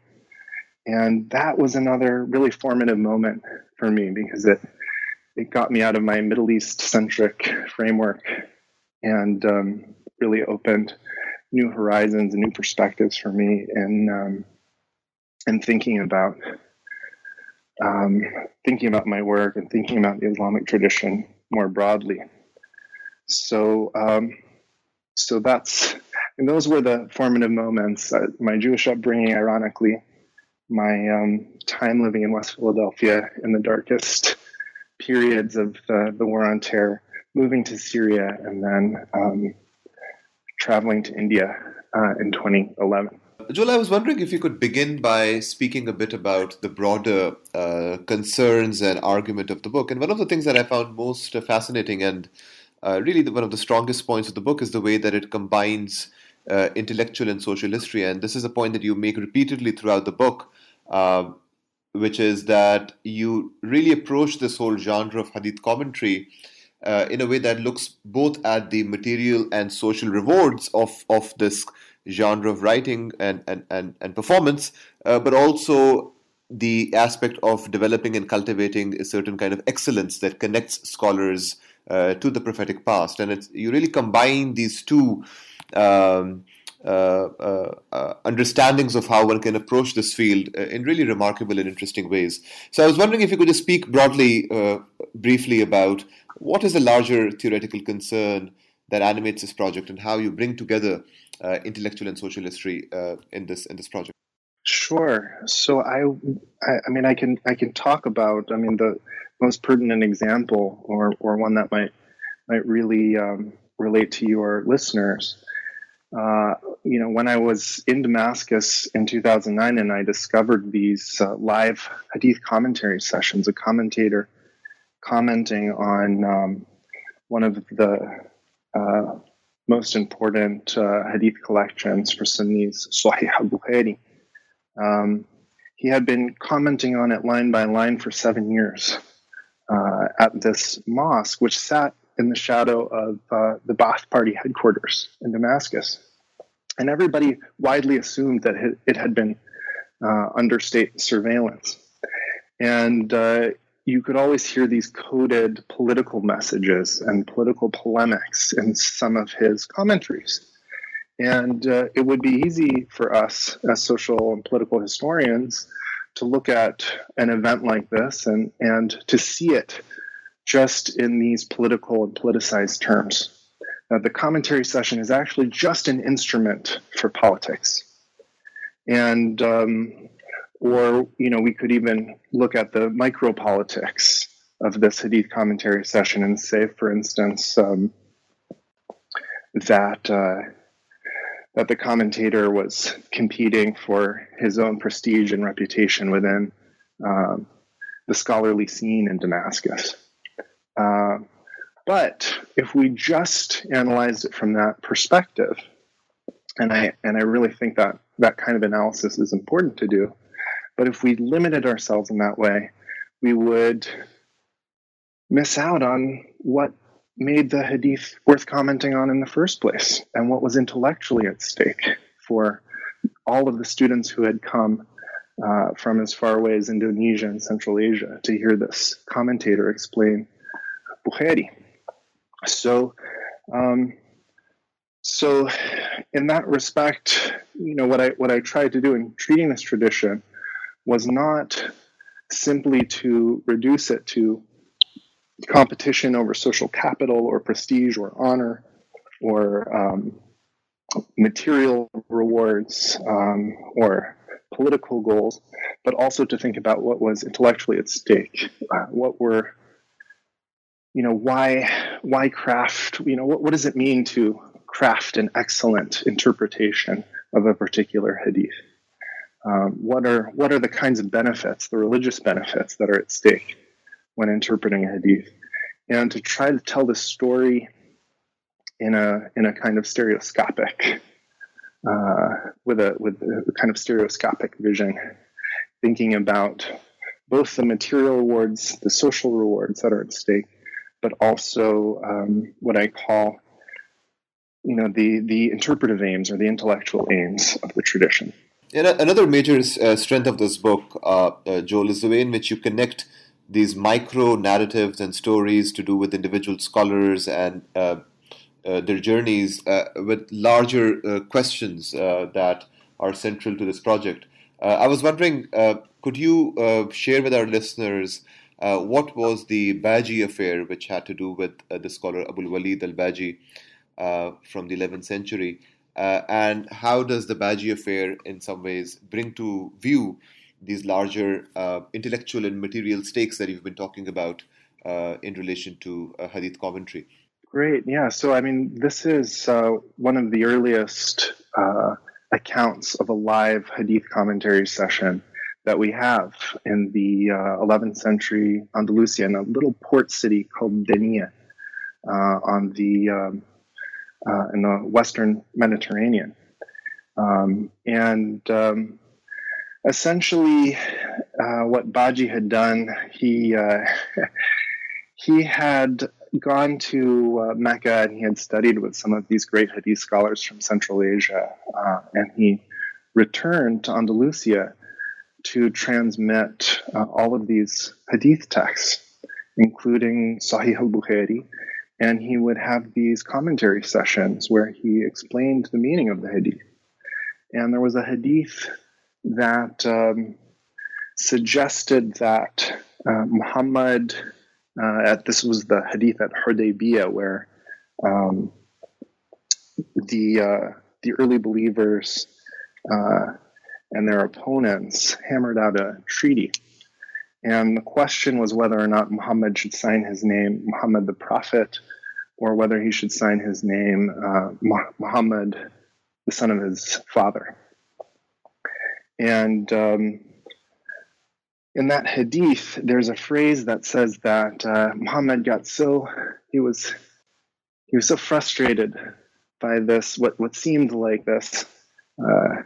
And 0.84 1.30
that 1.30 1.56
was 1.56 1.76
another 1.76 2.26
really 2.26 2.50
formative 2.50 2.98
moment 2.98 3.42
for 3.78 3.90
me 3.90 4.10
because 4.10 4.44
it, 4.44 4.60
it 5.34 5.50
got 5.50 5.70
me 5.70 5.80
out 5.80 5.96
of 5.96 6.02
my 6.02 6.20
Middle 6.20 6.50
East 6.50 6.82
centric 6.82 7.50
framework 7.74 8.20
and 9.02 9.42
um, 9.46 9.94
really 10.20 10.42
opened 10.42 10.92
new 11.52 11.70
horizons 11.70 12.34
and 12.34 12.42
new 12.42 12.50
perspectives 12.50 13.16
for 13.16 13.32
me 13.32 13.64
in, 13.74 14.10
um, 14.10 14.44
in 15.46 15.62
thinking 15.62 16.00
about 16.00 16.36
um, 17.82 18.22
thinking 18.64 18.88
about 18.88 19.06
my 19.06 19.22
work 19.22 19.56
and 19.56 19.70
thinking 19.70 19.98
about 19.98 20.20
the 20.20 20.28
Islamic 20.28 20.66
tradition 20.66 21.26
more 21.50 21.68
broadly. 21.68 22.20
So, 23.26 23.90
um, 23.94 24.36
so 25.16 25.40
that's 25.40 25.94
and 26.38 26.48
those 26.48 26.66
were 26.66 26.80
the 26.80 27.08
formative 27.12 27.50
moments. 27.50 28.12
Uh, 28.12 28.26
my 28.40 28.56
Jewish 28.56 28.88
upbringing, 28.88 29.34
ironically, 29.34 30.02
my 30.68 31.08
um, 31.08 31.46
time 31.66 32.02
living 32.02 32.22
in 32.22 32.32
West 32.32 32.56
Philadelphia 32.56 33.30
in 33.42 33.52
the 33.52 33.60
darkest 33.60 34.36
periods 34.98 35.56
of 35.56 35.76
uh, 35.88 36.10
the 36.16 36.26
war 36.26 36.44
on 36.44 36.60
terror, 36.60 37.02
moving 37.34 37.62
to 37.64 37.78
Syria, 37.78 38.36
and 38.44 38.62
then 38.62 39.06
um, 39.12 39.54
traveling 40.58 41.04
to 41.04 41.14
India 41.14 41.54
uh, 41.96 42.14
in 42.18 42.32
2011 42.32 43.20
Joel, 43.52 43.70
I 43.70 43.76
was 43.76 43.90
wondering 43.90 44.20
if 44.20 44.32
you 44.32 44.38
could 44.38 44.60
begin 44.60 45.00
by 45.00 45.40
speaking 45.40 45.88
a 45.88 45.92
bit 45.92 46.12
about 46.12 46.60
the 46.62 46.68
broader 46.68 47.36
uh, 47.52 47.98
concerns 48.06 48.80
and 48.80 49.00
argument 49.00 49.50
of 49.50 49.62
the 49.62 49.68
book. 49.68 49.90
And 49.90 50.00
one 50.00 50.10
of 50.10 50.18
the 50.18 50.26
things 50.26 50.44
that 50.44 50.56
I 50.56 50.62
found 50.62 50.94
most 50.94 51.32
fascinating 51.32 52.02
and 52.02 52.28
uh, 52.82 53.00
really 53.02 53.22
the, 53.22 53.32
one 53.32 53.42
of 53.42 53.50
the 53.50 53.56
strongest 53.56 54.06
points 54.06 54.28
of 54.28 54.34
the 54.34 54.40
book 54.40 54.62
is 54.62 54.70
the 54.70 54.80
way 54.80 54.98
that 54.98 55.14
it 55.14 55.30
combines 55.30 56.10
uh, 56.48 56.68
intellectual 56.74 57.28
and 57.28 57.42
social 57.42 57.70
history. 57.70 58.04
And 58.04 58.22
this 58.22 58.36
is 58.36 58.44
a 58.44 58.50
point 58.50 58.72
that 58.72 58.82
you 58.82 58.94
make 58.94 59.16
repeatedly 59.16 59.72
throughout 59.72 60.04
the 60.04 60.12
book, 60.12 60.52
uh, 60.88 61.30
which 61.92 62.20
is 62.20 62.44
that 62.44 62.92
you 63.02 63.54
really 63.62 63.92
approach 63.92 64.38
this 64.38 64.58
whole 64.58 64.76
genre 64.76 65.20
of 65.20 65.30
hadith 65.30 65.62
commentary 65.62 66.28
uh, 66.84 67.06
in 67.10 67.20
a 67.20 67.26
way 67.26 67.38
that 67.38 67.60
looks 67.60 67.96
both 68.04 68.44
at 68.44 68.70
the 68.70 68.82
material 68.84 69.46
and 69.52 69.72
social 69.72 70.08
rewards 70.08 70.68
of, 70.74 71.04
of 71.08 71.32
this 71.38 71.64
genre 72.08 72.50
of 72.50 72.62
writing 72.62 73.12
and, 73.18 73.42
and, 73.46 73.64
and, 73.70 73.94
and 74.00 74.14
performance, 74.14 74.72
uh, 75.04 75.18
but 75.18 75.34
also 75.34 76.12
the 76.50 76.92
aspect 76.94 77.38
of 77.42 77.70
developing 77.70 78.16
and 78.16 78.28
cultivating 78.28 79.00
a 79.00 79.04
certain 79.04 79.36
kind 79.36 79.52
of 79.52 79.62
excellence 79.66 80.18
that 80.18 80.38
connects 80.38 80.88
scholars 80.88 81.56
uh, 81.90 82.14
to 82.14 82.30
the 82.30 82.40
prophetic 82.40 82.84
past. 82.84 83.20
And 83.20 83.32
it's, 83.32 83.48
you 83.52 83.70
really 83.70 83.88
combine 83.88 84.54
these 84.54 84.82
two 84.82 85.24
um, 85.74 86.44
uh, 86.84 87.28
uh, 87.40 87.74
uh 87.92 88.14
understandings 88.26 88.94
of 88.94 89.06
how 89.06 89.26
one 89.26 89.40
can 89.40 89.56
approach 89.56 89.94
this 89.94 90.12
field 90.12 90.50
uh, 90.58 90.64
in 90.64 90.82
really 90.82 91.04
remarkable 91.04 91.58
and 91.58 91.66
interesting 91.66 92.10
ways. 92.10 92.42
So 92.72 92.84
I 92.84 92.86
was 92.86 92.98
wondering 92.98 93.22
if 93.22 93.30
you 93.30 93.38
could 93.38 93.48
just 93.48 93.62
speak 93.62 93.90
broadly, 93.90 94.50
briefly 95.14 95.62
about 95.62 96.04
what 96.36 96.62
is 96.62 96.74
the 96.74 96.80
larger 96.80 97.30
theoretical 97.30 97.80
concern 97.80 98.50
that 98.94 99.02
animates 99.02 99.42
this 99.42 99.52
project 99.52 99.90
and 99.90 99.98
how 99.98 100.18
you 100.18 100.30
bring 100.30 100.54
together 100.56 101.02
uh, 101.40 101.58
intellectual 101.64 102.06
and 102.06 102.16
social 102.16 102.44
history 102.44 102.88
uh, 102.92 103.16
in 103.32 103.44
this 103.44 103.66
in 103.66 103.74
this 103.74 103.88
project? 103.88 104.12
Sure. 104.62 105.36
So 105.46 105.80
I, 105.80 106.04
I, 106.62 106.72
I, 106.86 106.90
mean, 106.90 107.04
I 107.04 107.14
can 107.14 107.36
I 107.44 107.56
can 107.56 107.72
talk 107.72 108.06
about. 108.06 108.52
I 108.52 108.56
mean, 108.56 108.76
the 108.76 109.00
most 109.40 109.64
pertinent 109.64 110.04
example, 110.04 110.80
or 110.84 111.12
or 111.18 111.36
one 111.36 111.54
that 111.54 111.72
might 111.72 111.90
might 112.48 112.64
really 112.64 113.16
um, 113.16 113.54
relate 113.78 114.12
to 114.18 114.28
your 114.28 114.62
listeners. 114.64 115.44
Uh, 116.16 116.54
you 116.84 117.00
know, 117.00 117.08
when 117.08 117.26
I 117.26 117.38
was 117.38 117.82
in 117.88 118.02
Damascus 118.02 118.86
in 118.94 119.06
2009, 119.06 119.78
and 119.78 119.92
I 119.92 120.04
discovered 120.04 120.70
these 120.70 121.20
uh, 121.20 121.34
live 121.34 121.88
hadith 122.12 122.40
commentary 122.44 123.00
sessions, 123.00 123.48
a 123.48 123.52
commentator 123.52 124.28
commenting 125.00 125.72
on 125.72 126.22
um, 126.22 126.66
one 127.26 127.42
of 127.42 127.56
the 127.72 128.20
uh, 128.74 129.18
most 129.68 129.96
important 129.96 130.76
uh, 130.76 131.04
hadith 131.10 131.42
collections 131.44 132.12
for 132.12 132.24
Sunnis, 132.24 132.88
Sahih 132.90 133.30
al-Bukhari. 133.40 133.98
Um, 134.80 135.24
he 135.76 135.88
had 135.88 136.06
been 136.06 136.34
commenting 136.38 136.96
on 136.96 137.12
it 137.12 137.24
line 137.24 137.50
by 137.50 137.64
line 137.64 137.98
for 137.98 138.10
seven 138.10 138.50
years 138.50 138.98
uh, 139.72 140.08
at 140.18 140.40
this 140.40 140.80
mosque, 140.86 141.40
which 141.40 141.58
sat 141.58 141.94
in 142.18 142.28
the 142.28 142.36
shadow 142.36 142.86
of 142.86 143.18
uh, 143.30 143.58
the 143.64 143.74
Ba'ath 143.74 144.08
Party 144.10 144.34
headquarters 144.34 145.08
in 145.20 145.32
Damascus. 145.32 145.98
And 146.78 146.88
everybody 146.88 147.38
widely 147.58 147.98
assumed 147.98 148.42
that 148.42 148.54
it 148.86 148.96
had 148.96 149.14
been 149.14 149.36
uh, 150.04 150.28
under 150.36 150.60
state 150.60 151.00
surveillance. 151.00 151.78
And 152.60 153.12
uh, 153.12 153.50
you 153.84 154.02
could 154.02 154.16
always 154.16 154.46
hear 154.46 154.66
these 154.66 154.88
coded 154.88 155.62
political 155.68 156.20
messages 156.22 157.00
and 157.00 157.26
political 157.26 157.70
polemics 157.70 158.52
in 158.52 158.74
some 158.74 159.16
of 159.16 159.30
his 159.32 159.66
commentaries. 159.66 160.46
And 161.18 161.66
uh, 161.66 161.86
it 161.94 162.00
would 162.00 162.22
be 162.22 162.42
easy 162.46 162.86
for 162.90 163.14
us 163.14 163.58
as 163.70 163.82
social 163.82 164.32
and 164.32 164.44
political 164.44 164.80
historians 164.80 165.68
to 166.16 166.24
look 166.24 166.48
at 166.48 166.84
an 167.16 167.30
event 167.30 167.64
like 167.64 167.90
this 167.90 168.26
and, 168.26 168.52
and 168.60 168.90
to 169.08 169.18
see 169.18 169.52
it 169.52 169.80
just 170.46 170.98
in 170.98 171.18
these 171.18 171.44
political 171.44 172.04
and 172.04 172.14
politicized 172.14 172.80
terms. 172.80 173.30
Now, 173.90 173.98
the 173.98 174.10
commentary 174.10 174.64
session 174.64 174.98
is 174.98 175.10
actually 175.10 175.48
just 175.48 175.88
an 175.88 176.02
instrument 176.02 176.80
for 176.98 177.10
politics. 177.10 177.84
And 178.88 179.40
um, 179.42 180.03
or, 180.60 181.08
you 181.18 181.30
know, 181.30 181.40
we 181.40 181.52
could 181.52 181.72
even 181.72 182.16
look 182.32 182.54
at 182.54 182.72
the 182.72 182.88
micropolitics 182.88 184.26
of 184.62 184.80
this 184.80 185.00
Hadith 185.00 185.30
commentary 185.30 185.84
session 185.84 186.22
and 186.22 186.38
say, 186.38 186.68
for 186.78 186.90
instance, 186.92 187.58
um, 187.58 187.92
that 189.54 190.08
uh, 190.10 190.50
that 191.54 191.68
the 191.68 191.76
commentator 191.76 192.50
was 192.50 192.96
competing 193.12 193.74
for 193.74 194.28
his 194.38 194.58
own 194.58 194.78
prestige 194.78 195.32
and 195.32 195.44
reputation 195.44 196.10
within 196.10 196.50
um, 197.04 197.46
the 198.08 198.14
scholarly 198.14 198.66
scene 198.66 199.08
in 199.08 199.18
Damascus. 199.18 199.94
Uh, 200.76 201.18
but 201.86 202.34
if 202.56 202.74
we 202.74 202.88
just 202.88 203.66
analyzed 203.72 204.24
it 204.24 204.34
from 204.34 204.54
that 204.54 204.82
perspective, 204.82 205.58
and 206.58 206.72
I 206.72 206.94
and 207.04 207.16
I 207.16 207.20
really 207.20 207.52
think 207.52 207.76
that 207.76 207.98
that 208.18 208.36
kind 208.36 208.56
of 208.56 208.62
analysis 208.62 209.18
is 209.18 209.32
important 209.32 209.76
to 209.78 209.86
do, 209.86 210.14
but 210.76 210.88
if 210.88 211.02
we 211.02 211.16
limited 211.16 211.66
ourselves 211.66 212.10
in 212.10 212.18
that 212.18 212.38
way, 212.38 212.70
we 213.22 213.32
would 213.32 213.86
miss 215.30 215.58
out 215.58 215.82
on 215.82 216.24
what 216.38 216.72
made 217.16 217.50
the 217.50 217.62
hadith 217.62 218.16
worth 218.26 218.46
commenting 218.46 218.94
on 218.94 219.10
in 219.10 219.20
the 219.20 219.26
first 219.26 219.60
place 219.60 220.02
and 220.14 220.28
what 220.28 220.42
was 220.42 220.56
intellectually 220.56 221.26
at 221.26 221.40
stake 221.42 221.82
for 222.26 222.62
all 223.26 223.48
of 223.48 223.58
the 223.58 223.64
students 223.64 224.08
who 224.08 224.22
had 224.22 224.42
come 224.42 224.86
uh, 225.44 225.70
from 225.76 226.00
as 226.00 226.12
far 226.12 226.36
away 226.36 226.56
as 226.56 226.68
Indonesia 226.68 227.26
and 227.26 227.42
Central 227.42 227.78
Asia 227.78 228.20
to 228.22 228.36
hear 228.36 228.56
this 228.56 228.96
commentator 229.06 229.70
explain 229.70 230.26
Bukhari. 231.06 231.48
So, 232.46 232.94
um, 233.52 233.94
so 235.02 235.48
in 236.12 236.28
that 236.28 236.46
respect, 236.46 237.34
you 237.58 237.74
know 237.74 237.86
what 237.86 238.00
I 238.00 238.10
what 238.10 238.30
I 238.30 238.40
tried 238.40 238.72
to 238.72 238.80
do 238.80 238.94
in 238.94 239.14
treating 239.16 239.48
this 239.48 239.60
tradition 239.60 240.22
was 240.86 241.06
not 241.06 241.64
simply 242.30 242.84
to 242.86 243.42
reduce 243.46 243.90
it 243.90 244.06
to 244.06 244.42
competition 245.48 246.14
over 246.14 246.34
social 246.34 246.68
capital 246.68 247.26
or 247.26 247.40
prestige 247.40 247.96
or 247.96 248.12
honor 248.16 248.64
or 249.20 249.74
um, 249.74 250.20
material 251.18 251.90
rewards 252.08 252.98
um, 253.06 253.56
or 253.76 254.16
political 254.54 255.00
goals, 255.00 255.40
but 255.84 255.94
also 255.94 256.24
to 256.24 256.38
think 256.38 256.56
about 256.56 256.82
what 256.82 257.00
was 257.00 257.24
intellectually 257.24 257.78
at 257.78 257.88
stake. 257.88 258.50
Uh, 258.72 258.86
what 258.90 259.20
were, 259.20 259.54
you 260.92 261.02
know, 261.02 261.12
why 261.12 261.68
why 262.02 262.28
craft? 262.28 263.00
You 263.00 263.16
know, 263.16 263.26
what, 263.26 263.42
what 263.42 263.50
does 263.50 263.66
it 263.66 263.74
mean 263.74 264.04
to 264.06 264.40
craft 264.66 265.16
an 265.16 265.30
excellent 265.34 266.02
interpretation 266.02 267.04
of 267.34 267.46
a 267.46 267.54
particular 267.54 268.20
hadith? 268.24 268.54
Um, 269.44 269.72
what 269.72 270.06
are 270.06 270.30
what 270.34 270.52
are 270.52 270.58
the 270.58 270.68
kinds 270.68 271.00
of 271.00 271.10
benefits, 271.10 271.68
the 271.68 271.76
religious 271.76 272.20
benefits 272.20 272.76
that 272.76 272.88
are 272.90 272.98
at 272.98 273.12
stake 273.12 273.56
when 274.14 274.28
interpreting 274.28 274.84
a 274.84 274.92
hadith, 274.92 275.30
and 275.88 276.10
to 276.12 276.20
try 276.20 276.50
to 276.50 276.58
tell 276.58 276.86
the 276.86 276.94
story 276.94 277.68
in 278.80 278.94
a 278.94 279.30
in 279.36 279.44
a 279.44 279.52
kind 279.52 279.78
of 279.78 279.86
stereoscopic 279.86 281.02
uh, 281.88 282.34
with 282.64 282.80
a 282.80 282.96
with 282.98 283.20
a 283.22 283.52
kind 283.52 283.70
of 283.70 283.78
stereoscopic 283.78 284.54
vision, 284.58 284.98
thinking 285.82 286.14
about 286.14 286.66
both 287.28 287.56
the 287.56 287.64
material 287.64 288.16
rewards, 288.16 288.78
the 288.80 288.90
social 288.90 289.32
rewards 289.32 289.82
that 289.82 289.92
are 289.92 290.02
at 290.02 290.12
stake, 290.12 290.46
but 291.02 291.12
also 291.20 292.00
um, 292.04 292.54
what 292.60 292.76
I 292.76 292.88
call 292.88 293.36
you 294.62 294.76
know 294.76 294.88
the 294.88 295.20
the 295.20 295.50
interpretive 295.50 296.02
aims 296.02 296.30
or 296.30 296.38
the 296.38 296.46
intellectual 296.46 297.08
aims 297.12 297.58
of 297.62 297.74
the 297.74 297.82
tradition. 297.82 298.32
And 298.74 298.88
another 298.88 299.24
major 299.24 299.58
uh, 299.58 299.94
strength 299.94 300.26
of 300.26 300.38
this 300.38 300.56
book, 300.56 300.98
uh, 301.04 301.30
uh, 301.46 301.60
Joel, 301.60 301.90
is 301.90 302.00
the 302.00 302.08
way 302.08 302.22
in 302.22 302.32
which 302.32 302.50
you 302.50 302.56
connect 302.56 303.06
these 303.48 303.76
micro 303.76 304.34
narratives 304.34 305.00
and 305.00 305.14
stories 305.14 305.70
to 305.74 305.82
do 305.84 305.94
with 305.94 306.12
individual 306.12 306.58
scholars 306.58 307.28
and 307.28 307.62
uh, 307.76 307.98
uh, 308.64 308.80
their 308.80 308.98
journeys 308.98 309.64
uh, 309.68 309.90
with 309.94 310.26
larger 310.32 311.20
questions 311.20 311.92
that 311.92 312.64
are 312.98 313.14
central 313.14 313.56
to 313.56 313.64
this 313.64 313.78
project. 313.78 314.26
I 314.60 314.88
was 314.88 315.04
wondering, 315.04 315.46
could 316.02 316.16
you 316.16 316.88
share 316.90 317.22
with 317.22 317.32
our 317.32 317.46
listeners 317.46 318.22
what 318.58 319.14
was 319.16 319.46
the 319.46 319.74
Baji 319.74 320.22
affair, 320.22 320.64
which 320.64 320.86
had 320.88 321.06
to 321.06 321.14
do 321.14 321.30
with 321.30 321.52
the 321.68 321.88
scholar 321.88 322.22
Abul 322.22 322.48
Walid 322.48 322.82
al 322.82 322.92
Baji 322.92 323.38
from 323.96 324.66
the 324.66 324.76
11th 324.76 325.04
century? 325.04 325.60
Uh, 325.96 326.22
and 326.28 326.68
how 326.70 327.02
does 327.02 327.26
the 327.26 327.34
Baji 327.34 327.70
affair, 327.70 328.16
in 328.24 328.40
some 328.40 328.62
ways, 328.62 328.96
bring 328.96 329.32
to 329.34 329.72
view 329.80 330.18
these 330.60 330.84
larger 330.84 331.46
uh, 331.54 331.80
intellectual 331.92 332.44
and 332.44 332.60
material 332.60 333.04
stakes 333.04 333.38
that 333.38 333.48
you've 333.48 333.62
been 333.62 333.74
talking 333.74 334.08
about 334.08 334.42
uh, 334.84 335.16
in 335.22 335.34
relation 335.34 335.76
to 335.80 336.14
uh, 336.18 336.28
Hadith 336.28 336.58
commentary? 336.58 337.06
Great, 337.46 337.84
yeah. 337.86 338.08
So, 338.08 338.32
I 338.32 338.40
mean, 338.40 338.74
this 338.74 339.06
is 339.06 339.48
uh, 339.48 339.76
one 339.96 340.16
of 340.16 340.32
the 340.32 340.44
earliest 340.44 341.32
uh, 341.56 341.94
accounts 342.32 342.96
of 342.96 343.08
a 343.08 343.12
live 343.12 343.70
hadith 343.76 344.08
commentary 344.10 344.66
session 344.66 345.22
that 345.64 345.78
we 345.78 345.92
have 345.92 346.32
in 346.66 346.90
the 346.92 347.30
uh, 347.30 347.64
11th 347.64 347.96
century 347.96 348.64
Andalusia 348.76 349.24
in 349.24 349.36
a 349.36 349.42
little 349.42 349.74
port 349.82 350.10
city 350.10 350.44
called 350.44 350.84
Denia 350.86 351.32
on 352.06 352.70
the 352.72 353.08
um, 353.08 353.42
uh, 354.26 354.48
in 354.52 354.62
the 354.62 354.78
Western 354.78 355.42
Mediterranean, 355.54 356.34
um, 357.16 357.70
and 357.86 358.48
um, 358.50 358.98
essentially 359.86 360.76
uh, 361.38 361.62
what 361.62 361.92
Baji 361.92 362.26
had 362.26 362.48
done, 362.48 362.88
he 363.12 363.54
uh, 363.54 363.80
he 365.14 365.42
had 365.42 366.08
gone 366.38 366.78
to 366.78 367.40
uh, 367.40 367.54
Mecca 367.54 368.02
and 368.02 368.12
he 368.16 368.22
had 368.22 368.38
studied 368.38 368.78
with 368.78 368.96
some 368.96 369.12
of 369.12 369.26
these 369.28 369.44
great 369.44 369.70
hadith 369.70 369.98
scholars 369.98 370.42
from 370.42 370.60
Central 370.60 371.02
Asia, 371.02 371.50
uh, 371.74 372.00
and 372.14 372.30
he 372.36 372.62
returned 373.14 373.84
to 373.84 373.92
Andalusia 373.92 374.74
to 375.44 375.70
transmit 375.70 376.82
all 376.94 377.34
of 377.34 377.46
these 377.46 377.94
hadith 378.10 378.48
texts, 378.48 379.02
including 379.58 380.40
Sahih 380.40 380.76
al 380.76 380.88
Bukhari, 380.88 381.44
and 382.04 382.20
he 382.20 382.36
would 382.36 382.58
have 382.58 382.92
these 382.92 383.22
commentary 383.22 383.82
sessions 383.82 384.50
where 384.50 384.70
he 384.70 385.02
explained 385.06 385.68
the 385.72 385.78
meaning 385.78 386.10
of 386.10 386.20
the 386.20 386.30
hadith. 386.30 386.60
And 387.52 387.72
there 387.72 387.80
was 387.80 387.94
a 387.94 388.04
hadith 388.04 388.68
that 389.24 389.86
um, 389.86 390.34
suggested 391.16 392.14
that 392.16 392.72
uh, 393.08 393.24
Muhammad 393.26 394.14
uh, 394.80 395.02
at 395.06 395.24
this 395.24 395.42
was 395.44 395.64
the 395.64 395.82
hadith 395.90 396.20
at 396.20 396.32
Hudaybiyah, 396.46 397.10
where 397.10 397.48
um, 398.04 398.52
the 399.94 400.40
uh, 400.40 400.68
the 401.02 401.12
early 401.18 401.38
believers 401.38 402.26
uh, 402.92 403.26
and 403.92 404.08
their 404.08 404.24
opponents 404.24 405.16
hammered 405.26 405.58
out 405.58 405.80
a 405.80 406.02
treaty. 406.06 406.50
And 407.44 407.76
the 407.76 407.82
question 407.82 408.38
was 408.38 408.52
whether 408.52 408.78
or 408.78 408.88
not 408.88 409.12
Muhammad 409.12 409.56
should 409.56 409.74
sign 409.74 410.04
his 410.04 410.24
name 410.24 410.62
Muhammad 410.64 411.06
the 411.06 411.12
Prophet, 411.12 411.78
or 412.36 412.54
whether 412.54 412.80
he 412.80 412.90
should 412.90 413.12
sign 413.12 413.38
his 413.38 413.62
name 413.62 414.10
uh, 414.10 414.50
Muhammad, 414.98 415.56
the 416.26 416.32
son 416.32 416.50
of 416.50 416.62
his 416.62 417.00
father. 417.12 417.56
And 419.18 419.72
um, 419.72 420.20
in 421.74 421.88
that 421.88 422.06
hadith, 422.06 422.78
there's 422.82 423.08
a 423.08 423.16
phrase 423.16 423.66
that 423.66 423.84
says 423.84 424.18
that 424.22 424.64
uh, 424.64 424.90
Muhammad 424.94 425.44
got 425.44 425.66
so 425.66 426.08
he 426.50 426.60
was 426.60 426.92
he 427.86 427.96
was 427.96 428.08
so 428.08 428.16
frustrated 428.16 428.94
by 429.60 429.80
this 429.80 430.18
what 430.18 430.38
what 430.38 430.56
seemed 430.56 430.92
like 430.92 431.24
this 431.24 431.64
uh, 432.22 432.62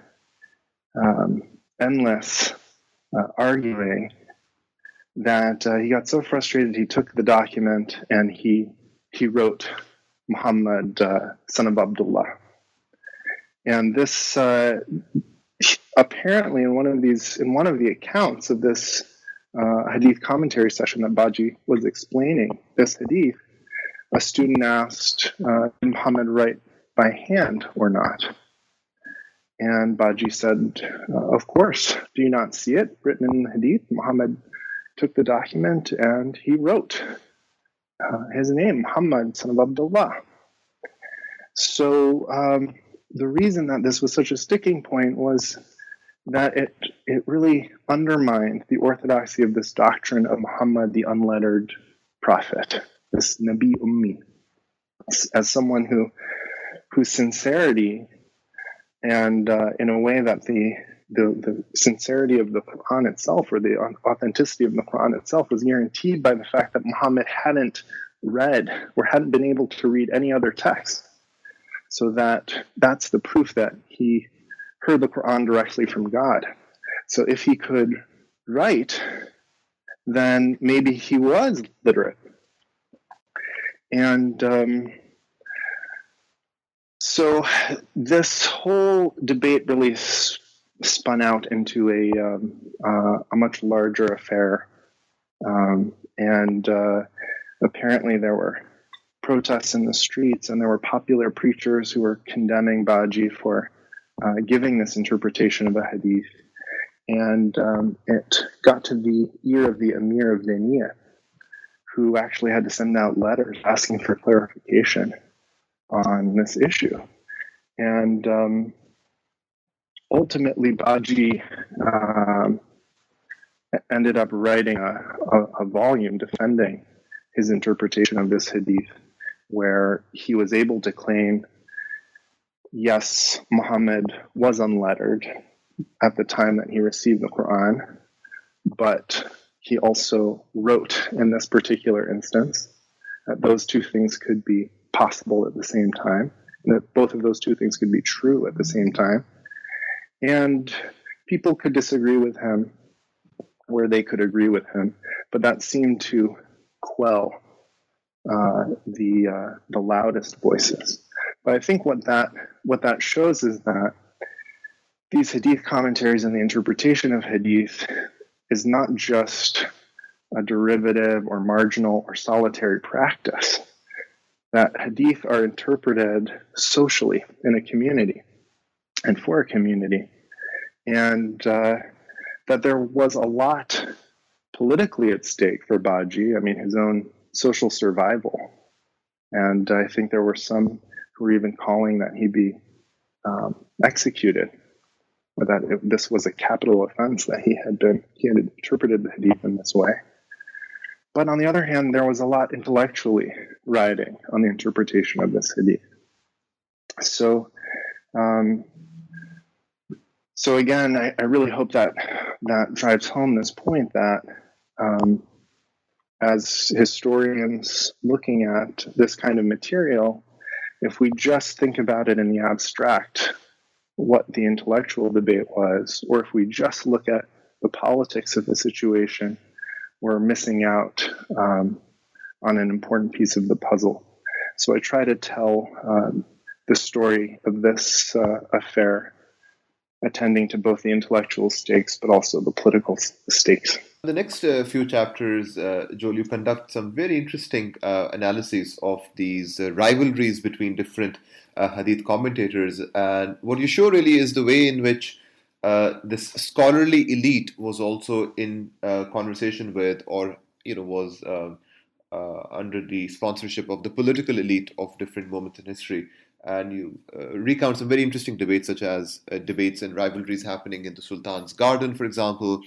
um, 1.01 1.43
endless 1.81 2.53
uh, 3.17 3.29
arguing 3.37 4.13
that 5.17 5.67
uh, 5.67 5.77
he 5.77 5.89
got 5.89 6.09
so 6.09 6.23
frustrated 6.23 6.77
he 6.77 6.87
took 6.87 7.13
the 7.13 7.23
document 7.23 7.99
and 8.11 8.31
he 8.31 8.69
he 9.11 9.27
wrote 9.27 9.71
Muhammad 10.29 11.01
uh, 11.01 11.21
son 11.49 11.67
of 11.67 11.79
Abdullah, 11.79 12.35
and 13.67 13.95
this 13.95 14.37
uh, 14.37 14.81
apparently 15.97 16.63
in 16.63 16.75
one 16.75 16.87
of 16.87 17.03
these 17.03 17.39
in 17.39 17.55
one 17.55 17.67
of 17.67 17.79
the 17.79 17.89
accounts 17.89 18.51
of 18.51 18.61
this 18.61 19.03
uh, 19.59 19.91
hadith 19.93 20.21
commentary 20.21 20.71
session 20.71 21.03
that 21.03 21.15
Baji 21.15 21.57
was 21.67 21.85
explaining 21.85 22.59
this 22.77 22.97
hadith, 22.97 23.37
a 24.15 24.21
student 24.21 24.63
asked, 24.63 25.33
uh, 25.45 25.69
"Did 25.81 25.91
Muhammad 25.95 26.29
write 26.29 26.61
by 26.97 27.11
hand 27.11 27.67
or 27.75 27.89
not?" 27.89 28.25
And 29.59 29.97
Baji 29.97 30.31
said, 30.31 30.81
uh, 31.13 31.35
"Of 31.35 31.47
course. 31.47 31.97
Do 32.15 32.23
you 32.23 32.31
not 32.31 32.55
see 32.55 32.75
it 32.75 32.97
written 33.03 33.27
in 33.33 33.43
the 33.43 33.51
hadith? 33.51 33.83
Muhammad 33.91 34.37
took 34.97 35.15
the 35.15 35.25
document 35.25 35.93
and 35.93 36.37
he 36.37 36.53
wrote 36.57 37.03
his 38.35 38.51
name, 38.51 38.83
Muhammad, 38.83 39.37
son 39.37 39.51
of 39.51 39.59
Abdullah." 39.59 40.13
So. 41.55 42.29
Um, 42.31 42.75
the 43.11 43.27
reason 43.27 43.69
that 43.69 43.83
this 43.83 44.03
was 44.03 44.13
such 44.13 44.33
a 44.33 44.37
sticking 44.37 44.83
point 44.83 45.17
was 45.17 45.57
that 46.27 46.57
it 46.57 46.77
it 47.07 47.23
really 47.27 47.71
undermined 47.89 48.65
the 48.69 48.77
orthodoxy 48.77 49.43
of 49.43 49.55
this 49.55 49.73
doctrine 49.73 50.27
of 50.27 50.39
Muhammad, 50.39 50.93
the 50.93 51.07
unlettered 51.09 51.73
prophet, 52.21 52.83
this 53.13 53.41
Nabi 53.41 53.73
Ummi, 53.77 54.19
as 55.35 55.51
someone 55.51 55.87
who 55.87 56.11
whose 56.93 57.09
sincerity 57.11 58.07
and 59.03 59.49
uh, 59.49 59.71
in 59.79 59.89
a 59.89 59.99
way 59.99 60.21
that 60.21 60.43
the, 60.43 60.75
the 61.11 61.35
the 61.41 61.65
sincerity 61.75 62.39
of 62.39 62.53
the 62.53 62.61
Quran 62.61 63.11
itself 63.11 63.49
or 63.53 63.61
the 63.61 63.77
authenticity 64.07 64.65
of 64.65 64.75
the 64.75 64.83
Quran 64.83 65.17
itself 65.17 65.51
was 65.51 65.65
guaranteed 65.65 66.23
by 66.23 66.35
the 66.35 66.45
fact 66.45 66.75
that 66.75 66.85
Muhammad 66.85 67.27
hadn't 67.27 67.83
read 68.23 68.69
or 68.97 69.05
hadn't 69.05 69.31
been 69.31 69.45
able 69.45 69.69
to 69.69 69.89
read 69.89 70.11
any 70.13 70.33
other 70.33 70.51
text. 70.51 71.07
So 71.91 72.13
that 72.13 72.53
that's 72.77 73.09
the 73.09 73.19
proof 73.19 73.55
that 73.55 73.73
he 73.89 74.27
heard 74.81 75.01
the 75.01 75.09
Quran 75.09 75.47
directly 75.47 75.87
from 75.87 76.11
God. 76.11 76.47
So 77.07 77.25
if 77.27 77.43
he 77.43 77.57
could 77.57 77.95
write, 78.47 79.01
then 80.07 80.59
maybe 80.61 80.95
he 80.95 81.17
was 81.19 81.63
literate. 81.85 82.19
And 83.91 84.43
um, 84.45 84.93
so 87.01 87.47
this 87.97 88.45
whole 88.45 89.15
debate 89.25 89.67
really 89.67 89.95
spun 90.83 91.23
out 91.23 91.51
into 91.51 91.91
a, 91.91 92.11
um, 92.21 92.53
uh, 92.85 93.19
a 93.33 93.37
much 93.37 93.63
larger 93.63 94.07
affair. 94.07 94.69
Um, 95.45 95.93
and 96.17 96.69
uh, 96.69 97.03
apparently 97.63 98.19
there 98.19 98.35
were 98.35 98.63
protests 99.23 99.75
in 99.75 99.85
the 99.85 99.95
streets, 99.95 100.49
and 100.49 100.61
there 100.61 100.69
were 100.69 100.79
popular 100.79 101.31
preachers 101.31 101.93
who 101.93 102.03
were 102.03 102.21
condemning 102.27 102.85
Baji 102.85 103.29
for 103.29 103.71
uh, 104.23 104.35
giving 104.45 104.79
this 104.79 104.97
interpretation 104.97 105.67
of 105.67 105.77
a 105.77 105.85
hadith. 105.85 106.27
And 107.09 107.57
um, 107.59 107.97
it 108.07 108.43
got 108.63 108.85
to 108.85 108.95
the 108.95 109.31
ear 109.45 109.71
of 109.71 109.79
the 109.79 109.93
Emir 109.93 110.35
of 110.35 110.45
Denia, 110.45 110.93
who 111.95 112.17
actually 112.17 112.53
had 112.53 112.65
to 112.65 112.71
send 112.71 112.97
out 112.97 113.19
letters 113.19 113.57
asking 113.65 114.01
for 114.01 114.15
clarification 114.15 115.15
on 115.91 116.37
this 116.37 116.57
issue. 116.57 117.01
And 117.79 118.27
um, 118.27 118.73
ultimately, 120.11 120.73
Baji 120.73 121.43
um, 121.81 122.61
ended 123.91 124.17
up 124.17 124.29
writing 124.33 124.79
a, 124.79 125.37
a, 125.37 125.45
a 125.61 125.65
volume 125.65 126.19
defending 126.19 126.85
his 127.35 127.51
interpretation 127.51 128.19
of 128.19 128.31
this 128.31 128.49
hadith, 128.49 128.91
where 129.49 130.05
he 130.13 130.35
was 130.35 130.53
able 130.53 130.81
to 130.83 130.93
claim 130.93 131.45
yes, 132.73 133.41
Muhammad 133.51 134.07
was 134.35 134.61
unlettered 134.61 135.27
at 136.03 136.17
the 136.17 136.25
time 136.25 136.57
that 136.59 136.71
he 136.71 136.81
received 136.81 137.23
the 137.23 137.29
Quran, 137.29 137.97
but 138.65 139.25
he 139.61 139.79
also 139.79 140.45
wrote 140.55 141.09
in 141.13 141.31
this 141.31 141.47
particular 141.47 142.11
instance 142.11 142.69
that 143.27 143.41
those 143.41 143.67
two 143.67 143.83
things 143.83 144.17
could 144.17 144.45
be 144.45 144.71
possible 144.93 145.47
at 145.47 145.55
the 145.55 145.65
same 145.65 145.93
time, 145.93 146.31
that 146.65 146.93
both 146.95 147.15
of 147.15 147.23
those 147.23 147.41
two 147.41 147.55
things 147.55 147.77
could 147.77 147.93
be 147.93 148.03
true 148.03 148.47
at 148.47 148.55
the 148.55 148.65
same 148.65 148.93
time. 148.93 149.25
And 150.23 150.73
people 151.29 151.55
could 151.55 151.73
disagree 151.73 152.17
with 152.17 152.37
him 152.37 152.73
where 153.67 153.89
they 153.89 154.03
could 154.03 154.21
agree 154.21 154.49
with 154.49 154.67
him, 154.75 154.95
but 155.31 155.43
that 155.43 155.63
seemed 155.63 156.01
to 156.01 156.37
quell 156.81 157.33
uh, 158.31 158.65
the 158.87 159.29
uh, 159.29 159.59
the 159.71 159.79
loudest 159.79 160.41
voices. 160.41 161.03
But 161.45 161.55
I 161.55 161.61
think 161.61 161.85
what 161.85 162.05
that 162.07 162.31
what 162.65 162.83
that 162.83 163.03
shows 163.03 163.43
is 163.43 163.61
that 163.61 163.93
these 165.11 165.31
hadith 165.31 165.65
commentaries 165.65 166.25
and 166.25 166.35
the 166.35 166.41
interpretation 166.41 167.13
of 167.13 167.25
hadith 167.25 167.87
is 168.51 168.67
not 168.67 168.95
just 168.95 169.67
a 170.37 170.43
derivative 170.43 171.27
or 171.27 171.41
marginal 171.41 172.05
or 172.07 172.15
solitary 172.15 172.81
practice. 172.81 173.61
That 174.53 174.73
hadith 174.79 175.25
are 175.27 175.45
interpreted 175.45 176.33
socially 176.55 177.25
in 177.45 177.55
a 177.55 177.61
community 177.61 178.23
and 179.05 179.19
for 179.19 179.41
a 179.41 179.47
community. 179.47 180.09
And 180.87 181.45
uh, 181.47 181.77
that 182.49 182.63
there 182.63 182.79
was 182.79 183.15
a 183.15 183.21
lot 183.21 183.85
politically 184.57 185.13
at 185.13 185.25
stake 185.25 185.61
for 185.67 185.79
Baji, 185.79 186.35
I 186.37 186.41
mean, 186.41 186.59
his 186.59 186.75
own 186.75 187.11
social 187.33 187.71
survival. 187.71 188.39
And 189.33 189.71
I 189.71 189.87
think 189.87 190.11
there 190.11 190.23
were 190.23 190.35
some 190.35 190.81
who 191.15 191.25
were 191.25 191.33
even 191.33 191.57
calling 191.57 191.99
that 191.99 192.15
he 192.15 192.27
be 192.29 192.55
um, 193.25 193.55
executed, 193.85 194.49
or 195.37 195.47
that 195.47 195.63
it, 195.71 195.81
this 195.89 196.11
was 196.11 196.27
a 196.27 196.33
capital 196.33 196.85
offense 196.85 197.27
that 197.27 197.41
he 197.45 197.59
had 197.63 197.79
been 197.79 198.05
he 198.15 198.29
had 198.29 198.39
interpreted 198.39 199.03
the 199.03 199.11
hadith 199.11 199.45
in 199.45 199.57
this 199.57 199.75
way. 199.75 199.93
But 201.15 201.29
on 201.29 201.39
the 201.39 201.47
other 201.47 201.65
hand, 201.65 201.95
there 201.95 202.07
was 202.07 202.21
a 202.21 202.27
lot 202.27 202.55
intellectually 202.55 203.33
riding 203.67 204.17
on 204.33 204.43
the 204.43 204.49
interpretation 204.49 205.23
of 205.23 205.33
this 205.33 205.53
hadith. 205.57 205.81
So, 207.01 207.51
um, 208.17 208.65
so 210.39 210.57
again, 210.57 210.97
I, 210.97 211.15
I, 211.19 211.25
really 211.25 211.51
hope 211.51 211.73
that 211.73 211.95
that 212.43 212.73
drives 212.73 213.09
home 213.09 213.35
this 213.35 213.51
point 213.51 213.93
that 213.95 214.21
um, 214.81 215.25
as 216.23 216.71
historians 216.77 217.93
looking 218.05 218.45
at 218.45 218.87
this 218.95 219.17
kind 219.17 219.41
of 219.41 219.45
material, 219.45 220.23
if 220.81 221.01
we 221.01 221.11
just 221.17 221.59
think 221.59 221.79
about 221.79 222.09
it 222.09 222.21
in 222.21 222.31
the 222.31 222.39
abstract, 222.39 223.33
what 223.97 224.33
the 224.33 224.47
intellectual 224.47 225.11
debate 225.11 225.51
was, 225.51 226.05
or 226.09 226.21
if 226.21 226.33
we 226.33 226.47
just 226.47 226.87
look 226.87 227.09
at 227.09 227.25
the 227.61 227.69
politics 227.69 228.37
of 228.37 228.47
the 228.47 228.55
situation, 228.55 229.39
we're 230.01 230.21
missing 230.21 230.63
out 230.63 231.11
um, 231.37 231.81
on 232.45 232.59
an 232.59 232.71
important 232.71 233.13
piece 233.13 233.37
of 233.37 233.49
the 233.49 233.57
puzzle. 233.57 234.05
So 234.57 234.77
I 234.77 234.79
try 234.79 235.05
to 235.05 235.17
tell 235.17 235.69
um, 235.83 236.25
the 236.69 236.77
story 236.77 237.41
of 237.45 237.61
this 237.61 238.15
uh, 238.15 238.39
affair, 238.53 239.15
attending 240.03 240.49
to 240.49 240.59
both 240.59 240.83
the 240.83 240.93
intellectual 240.93 241.51
stakes 241.51 241.99
but 242.01 242.11
also 242.11 242.41
the 242.41 242.53
political 242.53 242.97
stakes. 243.29 243.79
The 244.05 244.13
next 244.13 244.45
uh, 244.45 244.63
few 244.63 244.87
chapters, 244.87 245.59
uh, 245.59 245.87
Joel, 245.97 246.15
you 246.15 246.25
conduct 246.25 246.71
some 246.71 246.93
very 246.93 247.19
interesting 247.19 247.75
uh, 247.83 248.09
analyses 248.13 248.79
of 248.81 249.03
these 249.17 249.59
uh, 249.59 249.73
rivalries 249.73 250.41
between 250.41 250.77
different 250.77 251.19
uh, 251.57 251.69
hadith 251.69 252.05
commentators. 252.05 252.81
And 252.95 253.37
what 253.41 253.59
you 253.59 253.67
show 253.67 253.91
really 253.91 254.19
is 254.19 254.35
the 254.35 254.45
way 254.45 254.69
in 254.69 254.83
which 254.83 255.19
uh, 255.65 255.95
this 256.05 256.33
scholarly 256.35 257.11
elite 257.11 257.51
was 257.59 257.81
also 257.81 258.33
in 258.37 258.71
conversation 258.83 259.75
with, 259.75 260.05
or 260.07 260.37
you 260.65 260.77
know, 260.77 260.83
was 260.83 261.21
um, 261.27 261.59
under 262.53 262.81
the 262.81 263.09
sponsorship 263.09 263.69
of 263.69 263.83
the 263.83 263.91
political 263.91 264.39
elite 264.39 264.73
of 264.79 264.97
different 264.99 265.29
moments 265.29 265.59
in 265.59 265.65
history 265.65 266.07
and 266.45 266.73
you 266.73 266.99
uh, 267.15 267.29
recount 267.31 267.77
some 267.79 267.89
very 267.89 268.03
interesting 268.03 268.37
debates, 268.37 268.67
such 268.67 268.83
as 268.83 269.21
uh, 269.31 269.39
debates 269.39 269.83
and 269.83 269.95
rivalries 269.95 270.45
happening 270.45 270.85
in 270.85 270.95
the 270.95 271.03
Sultan's 271.03 271.53
garden, 271.53 271.95
for 271.95 272.05
example, 272.05 272.63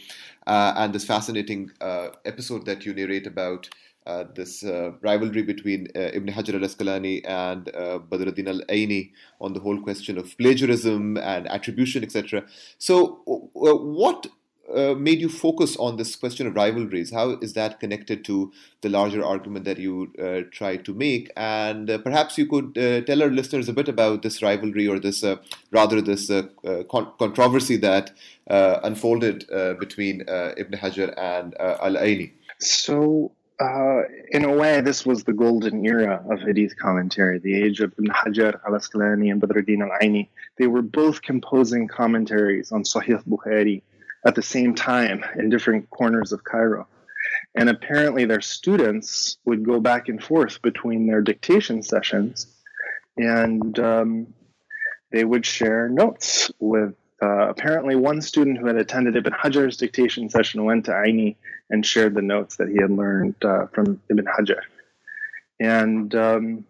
uh, 0.48 0.74
and 0.78 0.94
this 0.94 1.06
fascinating 1.06 1.72
uh, 1.80 2.10
episode 2.26 2.66
that 2.66 2.86
you 2.86 2.94
narrate 2.94 3.28
about 3.28 3.70
uh, 4.08 4.26
this 4.34 4.64
uh, 4.64 4.92
rivalry 5.02 5.44
between 5.44 5.88
Ibn 5.96 6.28
Hajar 6.28 6.56
al 6.56 6.62
Asqalani 6.62 7.22
and 7.24 7.66
Badruddin 8.10 8.48
al 8.48 8.62
Aini 8.68 9.12
on 9.40 9.54
the 9.54 9.60
whole 9.60 9.80
question 9.80 10.18
of 10.18 10.36
plagiarism 10.38 11.18
and 11.18 11.48
attribution, 11.48 12.04
etc. 12.04 12.44
So, 12.80 13.22
what 13.26 14.28
uh, 14.76 14.96
made 14.96 15.20
you 15.20 15.30
focus 15.30 15.76
on 15.78 15.98
this 15.98 16.16
question 16.16 16.48
of 16.48 16.56
rivalries? 16.56 17.12
How 17.12 17.32
is 17.32 17.54
that 17.54 17.80
connected 17.80 18.24
to 18.26 18.52
the 18.82 18.90
larger 18.90 19.24
argument 19.24 19.66
that 19.66 19.78
you 19.78 20.14
uh, 20.22 20.42
try 20.52 20.78
to 20.78 20.94
make? 20.94 21.32
And 21.36 21.90
uh, 21.90 21.98
perhaps 22.00 22.38
you 22.38 22.46
could 22.48 22.78
uh, 22.78 23.02
tell 23.02 23.22
our 23.22 23.30
listeners 23.30 23.70
a 23.70 23.74
bit 23.74 23.88
about 23.88 24.22
this 24.22 24.42
rivalry 24.42 24.88
or 24.88 25.00
this, 25.00 25.24
uh, 25.24 25.38
rather, 25.72 26.02
this 26.02 26.30
con- 26.90 27.12
controversy 27.20 27.78
that 27.78 28.12
unfolded 28.48 29.46
between 29.80 30.22
Ibn 30.22 30.74
Hajar 30.74 31.14
and 31.18 31.56
Al 31.60 31.96
Aini. 31.96 32.32
So, 32.60 33.32
uh, 33.62 34.02
in 34.32 34.44
a 34.44 34.52
way, 34.52 34.82
this 34.82 35.06
was 35.06 35.24
the 35.24 35.34
golden 35.34 35.86
era 35.86 36.24
of 36.30 36.40
Hadith 36.42 36.76
commentary, 36.78 37.38
the 37.38 37.56
age 37.64 37.80
of 37.80 37.94
Ibn 37.98 38.12
Hajar 38.12 38.60
al 38.66 38.74
Asqalani 38.74 39.32
and 39.32 39.42
Badruddin 39.42 39.84
al 39.84 39.92
Aini. 40.02 40.30
They 40.58 40.68
were 40.68 40.82
both 40.82 41.22
composing 41.22 41.88
commentaries 41.88 42.72
on 42.72 42.84
Sahih 42.84 43.24
Bukhari 43.24 43.84
at 44.26 44.36
the 44.36 44.42
same 44.42 44.76
time 44.76 45.24
in 45.38 45.50
different 45.50 45.90
corners 45.90 46.32
of 46.32 46.44
Cairo. 46.44 46.88
And 47.56 47.70
apparently, 47.70 48.26
their 48.26 48.42
students 48.42 49.38
would 49.46 49.66
go 49.66 49.80
back 49.80 50.08
and 50.10 50.24
forth 50.24 50.62
between 50.62 51.08
their 51.08 51.22
dictation 51.22 51.84
sessions, 51.84 52.48
and 53.18 53.78
um, 53.80 54.34
they 55.12 55.24
would 55.24 55.46
share 55.46 55.90
notes 55.90 56.52
with. 56.60 56.96
Uh, 57.24 57.50
apparently, 57.50 57.96
one 57.96 58.20
student 58.20 58.58
who 58.58 58.66
had 58.66 58.78
attended 58.78 59.16
Ibn 59.16 59.34
Hajar's 59.34 59.78
dictation 59.78 60.28
session 60.30 60.66
went 60.66 60.86
to 60.86 60.92
Aini 60.92 61.36
and 61.70 61.86
shared 61.86 62.16
the 62.16 62.22
notes 62.24 62.56
that 62.56 62.68
he 62.68 62.82
had 62.82 62.90
learned 62.90 63.36
uh, 63.44 63.68
from 63.68 64.02
Ibn 64.10 64.26
Hajar. 64.26 64.62
And 65.60 66.16
um, 66.16 66.66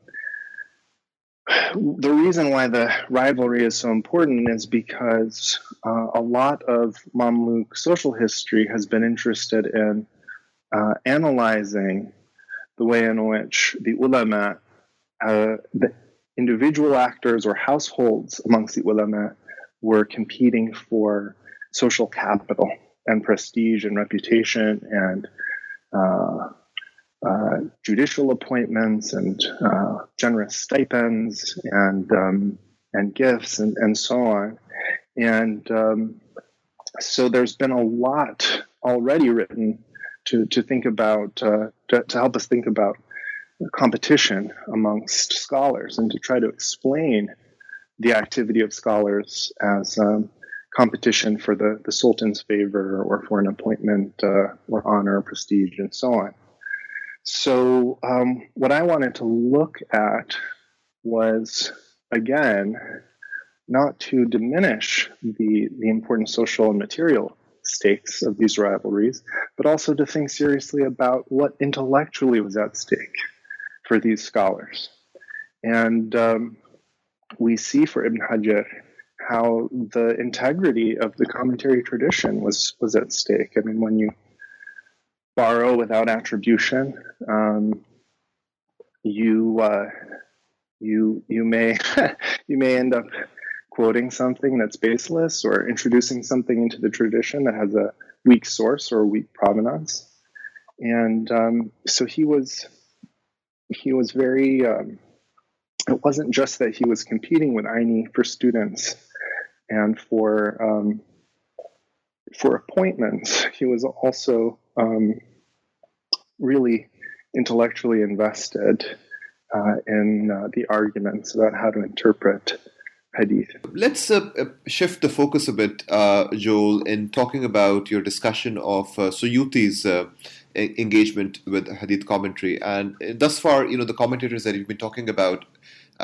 the 1.74 2.12
reason 2.12 2.50
why 2.50 2.68
the 2.68 2.94
rivalry 3.10 3.64
is 3.64 3.76
so 3.76 3.92
important 3.92 4.50
is 4.50 4.66
because 4.66 5.60
uh, 5.86 6.08
a 6.16 6.22
lot 6.22 6.64
of 6.64 6.96
Mamluk 7.16 7.76
social 7.76 8.14
history 8.14 8.68
has 8.68 8.86
been 8.86 9.04
interested 9.04 9.66
in 9.66 10.06
uh, 10.76 10.94
analyzing 11.06 12.14
the 12.78 12.86
way 12.86 13.06
in 13.06 13.28
which 13.28 13.76
the 13.82 13.94
ulama, 13.94 14.58
uh, 15.26 15.58
the 15.74 15.94
individual 16.38 16.96
actors 16.96 17.46
or 17.46 17.54
households 17.54 18.42
amongst 18.46 18.76
the 18.76 18.84
ulama, 18.90 19.36
were 19.82 20.06
competing 20.06 20.74
for 20.74 21.36
social 21.72 22.08
capital 22.08 22.70
and 23.06 23.24
prestige 23.24 23.86
and 23.86 23.98
reputation 23.98 24.82
and 24.92 25.28
uh, 27.26 27.58
judicial 27.86 28.32
appointments 28.32 29.14
and 29.14 29.40
uh, 29.64 30.00
generous 30.18 30.56
stipends 30.56 31.60
and 31.64 32.12
um, 32.12 32.58
and 32.94 33.14
gifts 33.14 33.60
and, 33.60 33.78
and 33.78 33.98
so 33.98 34.26
on. 34.26 34.58
And 35.16 35.70
um, 35.72 36.22
so 37.00 37.30
there's 37.30 37.56
been 37.56 37.72
a 37.72 37.82
lot 37.82 38.64
already 38.84 39.30
written 39.30 39.84
to, 40.26 40.46
to 40.48 40.62
think 40.62 40.86
about, 40.86 41.42
uh, 41.42 41.68
to, 41.90 42.04
to, 42.04 42.18
help 42.18 42.36
us 42.36 42.48
think 42.48 42.68
about 42.68 42.98
competition 43.74 44.52
amongst 44.74 45.34
scholars 45.34 45.98
and 45.98 46.12
to 46.12 46.20
try 46.20 46.40
to 46.40 46.48
explain 46.48 47.30
the 48.00 48.14
activity 48.14 48.62
of 48.62 48.74
scholars 48.74 49.52
as 49.62 49.98
um, 50.00 50.30
competition 50.76 51.38
for 51.38 51.56
the, 51.56 51.80
the 51.86 51.92
Sultan's 51.92 52.42
favor 52.42 53.04
or 53.04 53.24
for 53.28 53.40
an 53.40 53.48
appointment 53.48 54.14
uh, 54.24 54.56
or 54.68 54.82
honor 54.86 55.18
or 55.18 55.22
prestige 55.22 55.78
and 55.78 55.94
so 55.94 56.14
on. 56.14 56.34
So, 57.34 57.98
um, 58.04 58.42
what 58.56 58.74
I 58.74 58.84
wanted 58.84 59.16
to 59.16 59.24
look 59.24 59.78
at 59.90 60.36
was, 61.02 61.72
again, 62.12 62.76
not 63.70 63.98
to 64.02 64.26
diminish 64.26 65.10
the, 65.24 65.70
the 65.80 65.90
important 65.90 66.28
social 66.28 66.70
and 66.70 66.78
material 66.78 67.38
stakes 67.64 68.22
of 68.22 68.38
these 68.38 68.58
rivalries, 68.58 69.24
but 69.56 69.66
also 69.66 69.94
to 69.94 70.06
think 70.06 70.30
seriously 70.30 70.84
about 70.84 71.24
what 71.32 71.56
intellectually 71.62 72.42
was 72.42 72.58
at 72.58 72.76
stake 72.76 73.16
for 73.88 73.98
these 73.98 74.22
scholars. 74.22 74.90
And 75.64 76.14
um, 76.14 76.58
we 77.40 77.56
see 77.56 77.86
for 77.86 78.04
Ibn 78.04 78.20
Hajar 78.30 78.66
how 79.26 79.70
the 79.72 80.20
integrity 80.20 80.98
of 80.98 81.16
the 81.16 81.28
commentary 81.28 81.82
tradition 81.82 82.42
was, 82.42 82.76
was 82.82 82.94
at 82.98 83.14
stake. 83.14 83.54
I 83.56 83.62
mean, 83.62 83.80
when 83.80 83.98
you 83.98 84.10
borrow 85.42 85.76
without 85.76 86.08
attribution. 86.08 86.94
Um, 87.28 87.84
you 89.02 89.60
uh, 89.60 89.88
you 90.80 91.24
you 91.28 91.44
may 91.44 91.80
you 92.48 92.60
may 92.60 92.78
end 92.78 92.94
up 92.94 93.08
quoting 93.72 94.12
something 94.12 94.60
that's 94.60 94.76
baseless 94.76 95.44
or 95.44 95.68
introducing 95.68 96.22
something 96.22 96.62
into 96.62 96.80
the 96.80 96.92
tradition 96.92 97.46
that 97.46 97.56
has 97.56 97.74
a 97.74 97.92
weak 98.24 98.46
source 98.46 98.92
or 98.92 99.04
weak 99.04 99.34
provenance. 99.34 100.08
And 100.80 101.32
um, 101.32 101.72
so 101.88 102.06
he 102.06 102.24
was 102.24 102.68
he 103.70 103.94
was 103.94 104.12
very. 104.12 104.66
Um, 104.68 105.00
it 105.90 106.04
wasn't 106.04 106.32
just 106.32 106.60
that 106.60 106.76
he 106.76 106.86
was 106.86 107.04
competing 107.04 107.56
with 107.56 107.66
Aini 107.66 108.14
for 108.14 108.24
students 108.24 108.96
and 109.68 110.00
for 110.00 110.62
um, 110.62 111.02
for 112.38 112.56
appointments. 112.56 113.44
He 113.58 113.66
was 113.66 113.84
also 113.84 114.60
um, 114.78 115.16
really 116.42 116.90
intellectually 117.36 118.02
invested 118.02 118.84
uh, 119.54 119.76
in 119.88 120.32
uh, 120.32 120.48
the 120.54 120.66
arguments 120.68 121.36
about 121.36 121.54
how 121.54 121.72
to 121.72 121.82
interpret 121.84 122.60
hadith. 123.16 123.50
Let's 123.74 124.10
uh, 124.10 124.30
uh 124.38 124.46
shift 124.68 125.02
the 125.02 125.10
focus 125.10 125.48
a 125.48 125.54
bit, 125.54 125.84
uh, 125.90 126.28
Joel, 126.36 126.84
in 126.84 127.10
talking 127.10 127.44
about 127.44 127.92
your 127.92 128.02
discussion 128.02 128.58
of 128.58 128.88
uh, 128.98 129.12
Suyuti's 129.12 129.86
engagement 130.56 131.40
with 131.46 131.70
hadith 131.80 132.06
commentary. 132.06 132.62
And 132.62 132.96
thus 133.16 133.40
far, 133.40 133.66
you 133.66 133.78
know, 133.78 133.86
the 133.86 133.94
commentators 133.94 134.44
that 134.44 134.56
you've 134.56 134.68
been 134.68 134.78
talking 134.78 135.10
about 135.10 135.46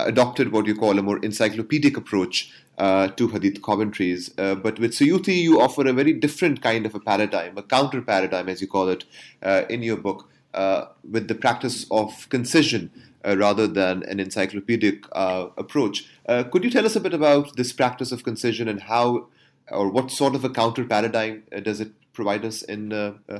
adopted 0.05 0.51
what 0.51 0.65
you 0.65 0.75
call 0.75 0.99
a 0.99 1.01
more 1.01 1.19
encyclopedic 1.19 1.97
approach 1.97 2.51
uh, 2.77 3.07
to 3.09 3.27
hadith 3.29 3.61
commentaries. 3.61 4.31
Uh, 4.37 4.55
but 4.55 4.79
with 4.79 4.91
Suyuti, 4.91 5.35
you 5.35 5.59
offer 5.59 5.87
a 5.87 5.93
very 5.93 6.13
different 6.13 6.61
kind 6.61 6.85
of 6.85 6.93
a 6.93 6.99
paradigm, 6.99 7.57
a 7.57 7.63
counter 7.63 8.01
paradigm, 8.01 8.49
as 8.49 8.61
you 8.61 8.67
call 8.67 8.89
it, 8.89 9.05
uh, 9.41 9.63
in 9.69 9.81
your 9.81 9.97
book, 9.97 10.29
uh, 10.53 10.85
with 11.09 11.27
the 11.27 11.35
practice 11.35 11.85
of 11.91 12.27
concision 12.29 12.91
uh, 13.25 13.35
rather 13.37 13.67
than 13.67 14.03
an 14.03 14.19
encyclopedic 14.19 15.05
uh, 15.11 15.47
approach. 15.57 16.05
could 16.51 16.63
you 16.63 16.69
tell 16.69 16.85
us 16.85 16.95
a 16.95 16.99
bit 16.99 17.13
about 17.13 17.55
this 17.55 17.73
practice 17.73 18.11
of 18.11 18.23
concision 18.23 18.67
and 18.67 18.81
how, 18.83 19.27
or 19.71 19.89
what 19.89 20.11
sort 20.11 20.35
of 20.35 20.43
a 20.43 20.49
counter 20.49 20.85
paradigm 20.85 21.43
does 21.63 21.79
it 21.79 21.91
provide 22.13 22.45
us 22.45 22.61
in 22.61 22.91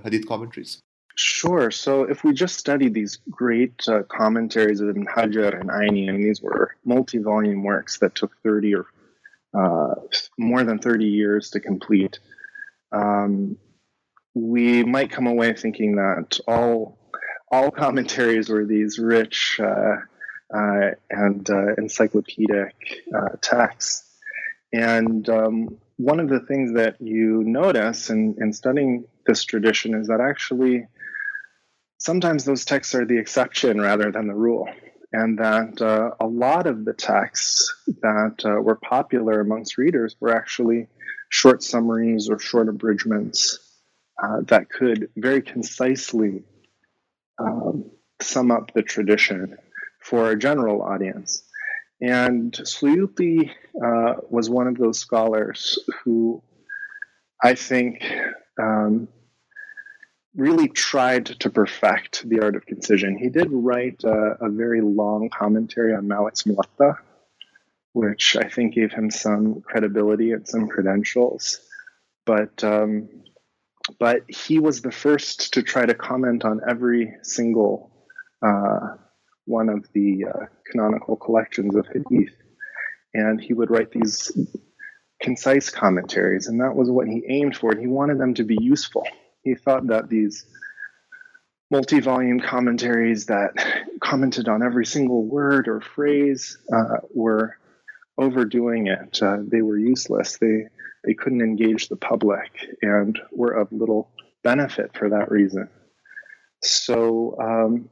hadith 0.04 0.28
commentaries? 0.28 0.82
Sure. 1.20 1.72
So 1.72 2.04
if 2.04 2.24
we 2.24 2.32
just 2.32 2.58
study 2.58 2.90
these 2.90 3.18
great 3.32 3.88
uh, 3.88 4.04
commentaries 4.04 4.82
of 4.82 4.90
Ibn 4.90 5.08
Hajar 5.08 5.60
and 5.60 5.70
Aini, 5.70 6.08
and 6.08 6.24
these 6.24 6.44
were 6.44 6.76
multi-volume 6.86 7.64
works 7.64 7.98
that 8.00 8.14
took 8.14 8.32
30 8.44 8.76
or 8.76 8.86
uh, 9.58 9.96
more 10.38 10.64
than 10.64 10.78
30 10.78 11.06
years 11.06 11.50
to 11.52 11.60
complete, 11.60 12.20
um, 12.92 13.58
we 14.36 14.84
might 14.84 15.10
come 15.10 15.26
away 15.26 15.54
thinking 15.54 15.96
that 15.96 16.40
all 16.48 17.00
all 17.52 17.72
commentaries 17.72 18.50
were 18.50 18.66
these 18.66 19.00
rich 19.00 19.60
uh, 19.60 19.96
uh, 20.54 20.92
and 21.10 21.50
uh, 21.50 21.74
encyclopedic 21.80 22.76
uh, 23.16 23.30
texts. 23.42 24.04
And 24.72 25.28
um, 25.30 25.78
one 25.96 26.20
of 26.20 26.30
the 26.30 26.42
things 26.42 26.74
that 26.74 27.02
you 27.02 27.44
notice 27.44 28.12
in, 28.12 28.36
in 28.40 28.54
studying 28.54 29.06
this 29.26 29.46
tradition 29.46 29.96
is 29.96 30.08
that 30.08 30.22
actually 30.22 30.86
sometimes 32.08 32.46
those 32.46 32.64
texts 32.64 32.96
are 32.96 33.06
the 33.06 33.18
exception 33.18 33.82
rather 33.82 34.14
than 34.14 34.28
the 34.28 34.34
rule. 34.34 34.66
And 35.12 35.38
that 35.40 35.82
uh, 35.82 36.12
a 36.22 36.26
lot 36.26 36.66
of 36.66 36.86
the 36.86 36.94
texts 36.94 37.70
that 38.02 38.38
uh, 38.46 38.62
were 38.62 38.78
popular 38.78 39.42
amongst 39.42 39.78
readers 39.78 40.16
were 40.22 40.34
actually 40.34 40.88
short 41.28 41.62
summaries 41.62 42.30
or 42.30 42.40
short 42.40 42.70
abridgments 42.70 43.60
uh, 44.24 44.40
that 44.44 44.70
could 44.70 45.10
very 45.18 45.42
concisely 45.42 46.44
um, 47.40 47.92
sum 48.22 48.52
up 48.52 48.74
the 48.74 48.84
tradition 48.84 49.58
for 50.02 50.32
a 50.32 50.40
general 50.40 50.82
audience. 50.82 51.44
And 52.00 52.54
Suyuti 52.54 53.52
uh, 53.86 54.14
was 54.30 54.50
one 54.50 54.68
of 54.68 54.78
those 54.78 54.98
scholars 54.98 55.78
who 56.04 56.42
I 57.44 57.54
think 57.56 58.02
um, 58.58 59.10
really 60.36 60.68
tried 60.68 61.26
to 61.26 61.50
perfect 61.50 62.28
the 62.30 62.42
art 62.42 62.56
of 62.56 62.66
concision. 62.66 63.18
He 63.18 63.30
did 63.30 63.48
write 63.52 64.04
a, 64.04 64.38
a 64.42 64.50
very 64.50 64.82
long 64.82 65.30
commentary 65.30 65.96
on 65.96 66.08
Malik's 66.08 66.44
Muwatta, 66.44 66.98
which 67.94 68.36
I 68.38 68.48
think 68.48 68.76
gave 68.76 68.92
him 68.92 69.10
some 69.10 69.62
credibility 69.62 70.32
and 70.32 70.48
some 70.48 70.68
credentials. 70.68 71.60
But 72.26 72.64
um, 72.64 73.10
but 74.00 74.24
he 74.28 74.60
was 74.60 74.82
the 74.82 74.92
first 74.92 75.54
to 75.54 75.64
try 75.64 75.86
to 75.86 75.94
comment 75.94 76.44
on 76.44 76.62
every 76.68 77.16
single 77.24 77.92
uh, 78.46 78.96
one 79.46 79.70
of 79.70 79.86
the 79.94 80.26
uh, 80.26 80.46
canonical 80.70 81.16
collections 81.16 81.76
of 81.76 81.88
hadith. 81.88 82.34
And 83.14 83.40
he 83.42 83.54
would 83.54 83.72
write 83.72 83.92
these 83.92 84.38
concise 85.22 85.70
commentaries, 85.70 86.48
and 86.48 86.60
that 86.62 86.76
was 86.76 86.92
what 86.92 87.08
he 87.08 87.24
aimed 87.28 87.56
for. 87.56 87.76
He 87.76 87.88
wanted 87.88 88.20
them 88.20 88.34
to 88.36 88.44
be 88.44 88.58
useful. 88.62 89.08
He 89.48 89.56
thought 89.56 89.88
that 89.88 90.10
these 90.10 90.46
multi 91.72 92.02
volume 92.02 92.42
commentaries 92.42 93.28
that 93.28 93.52
commented 94.04 94.50
on 94.50 94.62
every 94.62 94.86
single 94.86 95.24
word 95.24 95.70
or 95.70 95.80
phrase 95.80 96.58
uh, 96.74 96.98
were 97.14 97.58
overdoing 98.18 98.88
it. 98.88 99.22
Uh, 99.22 99.38
they 99.42 99.62
were 99.62 99.78
useless. 99.78 100.38
They, 100.38 100.68
they 101.06 101.14
couldn't 101.14 101.42
engage 101.42 101.88
the 101.88 101.96
public 101.96 102.52
and 102.82 103.18
were 103.32 103.54
of 103.54 103.72
little 103.72 104.12
benefit 104.44 104.92
for 104.98 105.10
that 105.12 105.32
reason. 105.32 105.70
So, 106.62 107.38
um, 107.40 107.90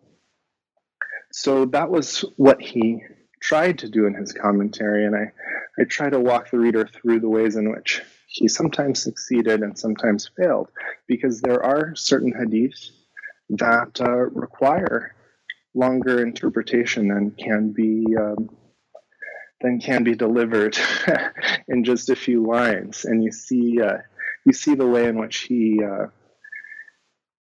so 1.31 1.65
that 1.67 1.89
was 1.89 2.25
what 2.35 2.61
he 2.61 3.01
tried 3.41 3.79
to 3.79 3.89
do 3.89 4.07
in 4.07 4.13
his 4.13 4.33
commentary, 4.33 5.05
and 5.05 5.15
I, 5.15 5.31
I 5.79 5.85
try 5.85 6.09
to 6.09 6.19
walk 6.19 6.51
the 6.51 6.59
reader 6.59 6.85
through 6.85 7.21
the 7.21 7.29
ways 7.29 7.55
in 7.55 7.71
which 7.71 8.01
he 8.35 8.49
sometimes 8.49 9.01
succeeded 9.01 9.61
and 9.61 9.79
sometimes 9.79 10.29
failed, 10.35 10.69
because 11.07 11.39
there 11.39 11.63
are 11.63 11.95
certain 11.95 12.33
hadiths 12.33 12.89
that 13.49 14.01
uh, 14.01 14.11
require 14.11 15.15
longer 15.73 16.21
interpretation 16.21 17.07
than 17.07 17.31
can 17.31 17.71
be 17.71 18.05
um, 18.19 18.49
than 19.61 19.79
can 19.79 20.03
be 20.03 20.15
delivered 20.15 20.77
in 21.69 21.85
just 21.85 22.09
a 22.09 22.15
few 22.15 22.45
lines, 22.45 23.05
and 23.05 23.23
you 23.23 23.31
see 23.31 23.81
uh, 23.81 23.99
you 24.45 24.51
see 24.51 24.75
the 24.75 24.85
way 24.85 25.07
in 25.07 25.17
which 25.17 25.43
he 25.43 25.81
uh, 25.81 26.07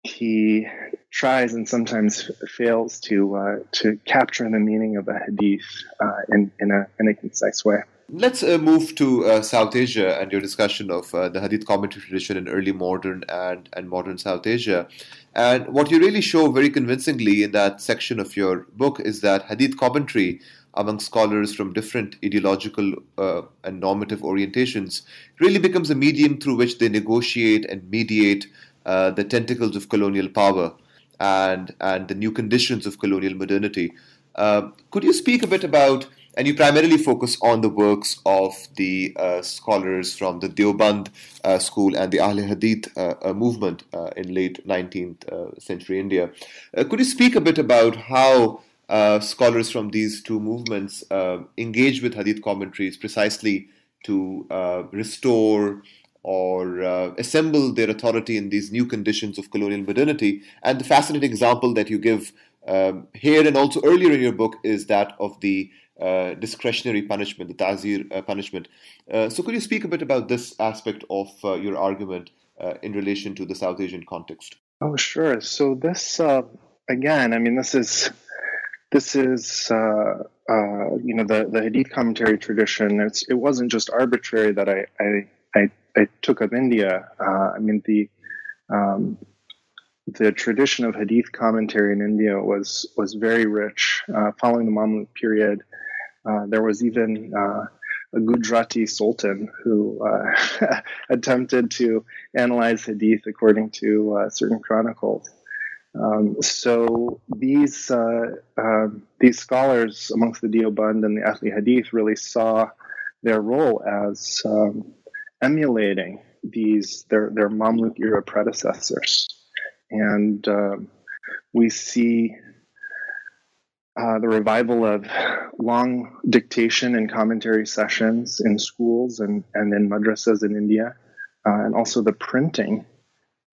he 0.03 0.67
tries 1.13 1.55
and 1.55 1.69
sometimes 1.69 2.29
fails 2.49 2.99
to 2.99 3.37
uh, 3.37 3.57
to 3.71 3.99
capture 4.05 4.51
the 4.51 4.59
meaning 4.59 4.97
of 4.97 5.07
a 5.07 5.19
hadith 5.27 5.85
uh, 6.01 6.23
in 6.31 6.51
in 6.59 6.73
a 6.73 6.89
in 6.99 7.07
a 7.07 7.15
concise 7.15 7.65
way. 7.65 7.83
Let's 8.09 8.43
uh, 8.43 8.59
move 8.59 8.95
to 8.97 9.25
uh, 9.25 9.43
South 9.43 9.75
Asia 9.75 10.21
and 10.21 10.31
your 10.31 10.41
discussion 10.41 10.91
of 10.91 11.15
uh, 11.15 11.29
the 11.29 11.41
hadith 11.41 11.67
commentary 11.67 12.03
tradition 12.03 12.37
in 12.37 12.49
early 12.49 12.73
modern 12.73 13.25
and 13.29 13.69
and 13.73 13.89
modern 13.89 14.19
South 14.19 14.47
Asia. 14.47 14.87
And 15.35 15.69
what 15.69 15.91
you 15.91 15.99
really 15.99 16.21
show 16.21 16.51
very 16.51 16.69
convincingly 16.69 17.43
in 17.43 17.53
that 17.53 17.81
section 17.81 18.21
of 18.21 18.37
your 18.37 18.67
book 18.77 19.01
is 19.01 19.21
that 19.23 19.45
hadith 19.45 19.79
commentary 19.79 20.41
among 20.75 20.99
scholars 21.01 21.55
from 21.55 21.73
different 21.73 22.17
ideological 22.25 22.95
uh, 23.19 23.43
and 23.65 23.81
normative 23.81 24.21
orientations 24.21 25.03
really 25.39 25.59
becomes 25.59 25.91
a 25.91 25.95
medium 25.95 26.39
through 26.39 26.57
which 26.57 26.79
they 26.79 26.89
negotiate 26.89 27.65
and 27.67 27.91
mediate 27.91 28.47
uh, 28.85 29.11
the 29.11 29.25
tentacles 29.25 29.77
of 29.77 29.89
colonial 29.89 30.29
power 30.29 30.75
and 31.21 31.75
and 31.81 32.09
the 32.09 32.15
new 32.15 32.33
conditions 32.33 32.87
of 32.87 32.99
colonial 32.99 33.35
modernity. 33.35 33.93
Uh, 34.35 34.71
could 34.91 35.05
you 35.05 35.13
speak 35.13 35.43
a 35.43 35.47
bit 35.47 35.65
about, 35.65 36.09
and 36.37 36.47
you 36.47 36.55
primarily 36.55 36.97
focus 36.97 37.37
on 37.43 37.61
the 37.61 37.69
works 37.69 38.21
of 38.25 38.55
the 38.77 39.15
uh, 39.17 39.43
scholars 39.43 40.17
from 40.17 40.41
the 40.41 40.49
Deoband 40.49 41.09
uh, 41.45 41.59
school 41.59 41.97
and 41.97 42.11
the 42.13 42.21
Ahl 42.21 42.37
Hadith 42.37 42.97
uh, 42.97 43.15
uh, 43.23 43.33
movement 43.33 43.85
uh, 43.93 44.11
in 44.17 44.33
late 44.35 44.67
19th 44.67 45.63
century 45.63 45.99
India. 45.99 46.31
could 46.75 46.99
you 46.99 47.05
speak 47.05 47.37
a 47.37 47.41
bit 47.41 47.59
about 47.59 47.97
how 47.97 48.61
scholars 49.21 49.71
from 49.71 49.91
these 49.91 50.23
two 50.23 50.41
movements 50.41 51.05
engage 51.57 52.03
with 52.03 52.15
Hadith 52.15 52.43
commentaries 52.43 52.97
precisely 52.97 53.69
to 54.05 54.47
restore 54.93 55.83
or 56.23 56.83
uh, 56.83 57.13
assemble 57.19 57.73
their 57.73 57.91
authority 57.91 58.37
in 58.37 58.49
these 58.51 58.71
new 58.71 58.87
conditions 58.87 59.39
of 59.39 59.51
colonial 59.51 59.83
modernity. 59.83 60.43
And 60.63 60.79
the 60.79 60.85
fascinating 60.85 61.31
example 61.31 61.75
that 61.75 61.91
you 61.91 61.99
give 61.99 62.33
um, 62.67 63.09
here 63.13 63.45
and 63.47 63.57
also 63.57 63.81
earlier 63.85 64.13
in 64.13 64.21
your 64.21 64.33
book 64.33 64.57
is 64.63 64.87
that 64.87 65.15
of 65.19 65.41
the 65.41 65.71
uh, 66.01 66.35
discretionary 66.35 67.03
punishment, 67.03 67.49
the 67.49 67.55
ta'zir 67.55 68.05
uh, 68.11 68.23
punishment. 68.23 68.69
Uh, 69.13 69.29
so, 69.29 69.43
could 69.43 69.55
you 69.55 69.61
speak 69.61 69.85
a 69.85 69.89
bit 69.89 70.03
about 70.03 70.29
this 70.29 70.55
aspect 70.59 71.05
of 71.11 71.29
uh, 71.45 71.55
your 71.55 71.77
argument 71.77 72.31
uh, 72.61 72.75
in 72.83 72.93
relation 72.93 73.35
to 73.35 73.45
the 73.45 73.55
South 73.55 73.81
Asian 73.81 74.05
context? 74.09 74.57
Oh, 74.81 74.97
sure. 74.97 75.41
So, 75.41 75.75
this 75.75 76.21
again, 76.89 77.33
I 77.33 77.39
mean, 77.39 77.57
this 77.57 77.75
is 77.75 78.11
this 78.93 79.17
is 79.17 79.71
uh, 79.71 80.23
uh, 80.49 80.97
you 81.03 81.15
know 81.15 81.25
the 81.25 81.49
the 81.51 81.63
hadith 81.63 81.91
commentary 81.91 82.39
tradition 82.39 83.01
it's 83.01 83.23
it 83.29 83.35
wasn't 83.35 83.71
just 83.71 83.91
arbitrary 83.91 84.53
that 84.53 84.69
I, 84.69 84.87
I 85.01 85.27
I, 85.55 85.71
I 85.97 86.09
took 86.21 86.41
up 86.43 86.53
India, 86.53 87.09
uh, 87.21 87.53
I 87.57 87.59
mean 87.59 87.83
the 87.85 88.09
um, 88.69 89.19
the 90.07 90.33
tradition 90.33 90.85
of 90.85 90.95
hadith 90.95 91.33
commentary 91.33 91.93
in 91.93 92.01
India 92.01 92.39
was 92.39 92.87
was 92.97 93.15
very 93.15 93.47
rich. 93.47 94.03
Uh, 94.15 94.33
following 94.41 94.67
the 94.67 94.73
Mamluk 94.73 95.09
period, 95.15 95.63
uh, 96.25 96.47
there 96.47 96.63
was 96.63 96.85
even 96.85 97.33
uh, 97.37 97.67
a 98.15 98.21
Gujarati 98.21 98.87
sultan 98.87 99.49
who 99.63 100.05
uh, 100.07 100.81
attempted 101.11 101.71
to 101.73 102.05
analyze 102.37 102.85
hadith 102.85 103.27
according 103.27 103.71
to 103.71 104.17
uh, 104.17 104.31
certain 104.31 104.61
chronicles. 104.61 105.31
Um, 105.95 106.37
so 106.41 107.21
these 107.37 107.91
um, 107.91 109.03
these 109.21 109.39
scholars 109.39 110.11
amongst 110.11 110.41
the 110.41 110.49
Deoband 110.49 111.05
and 111.05 111.19
the 111.19 111.23
Ahli 111.23 111.55
Hadith 111.55 111.93
really 111.93 112.17
saw 112.17 112.71
their 113.23 113.41
role 113.41 113.83
as 113.85 114.41
um, 114.45 114.95
emulating 115.43 116.21
these 116.43 117.05
their 117.11 117.31
their 117.35 117.51
Mamluk 117.51 118.01
era 118.01 118.23
predecessors, 118.23 119.29
and 119.91 120.47
uh, 120.49 120.77
we 121.53 121.69
see 121.69 122.37
uh, 123.97 124.19
the 124.19 124.29
revival 124.29 124.87
of 124.87 125.07
long 125.59 126.19
dictation 126.29 126.95
and 126.95 127.13
commentary 127.13 127.67
sessions 127.67 128.41
in 128.41 128.59
schools 128.59 129.21
and 129.21 129.45
and 129.55 129.73
in 129.75 129.89
madrasas 129.89 130.43
in 130.43 130.57
India, 130.57 130.95
uh, 131.47 131.65
and 131.65 131.75
also 131.75 132.03
the 132.03 132.13
printing 132.13 132.87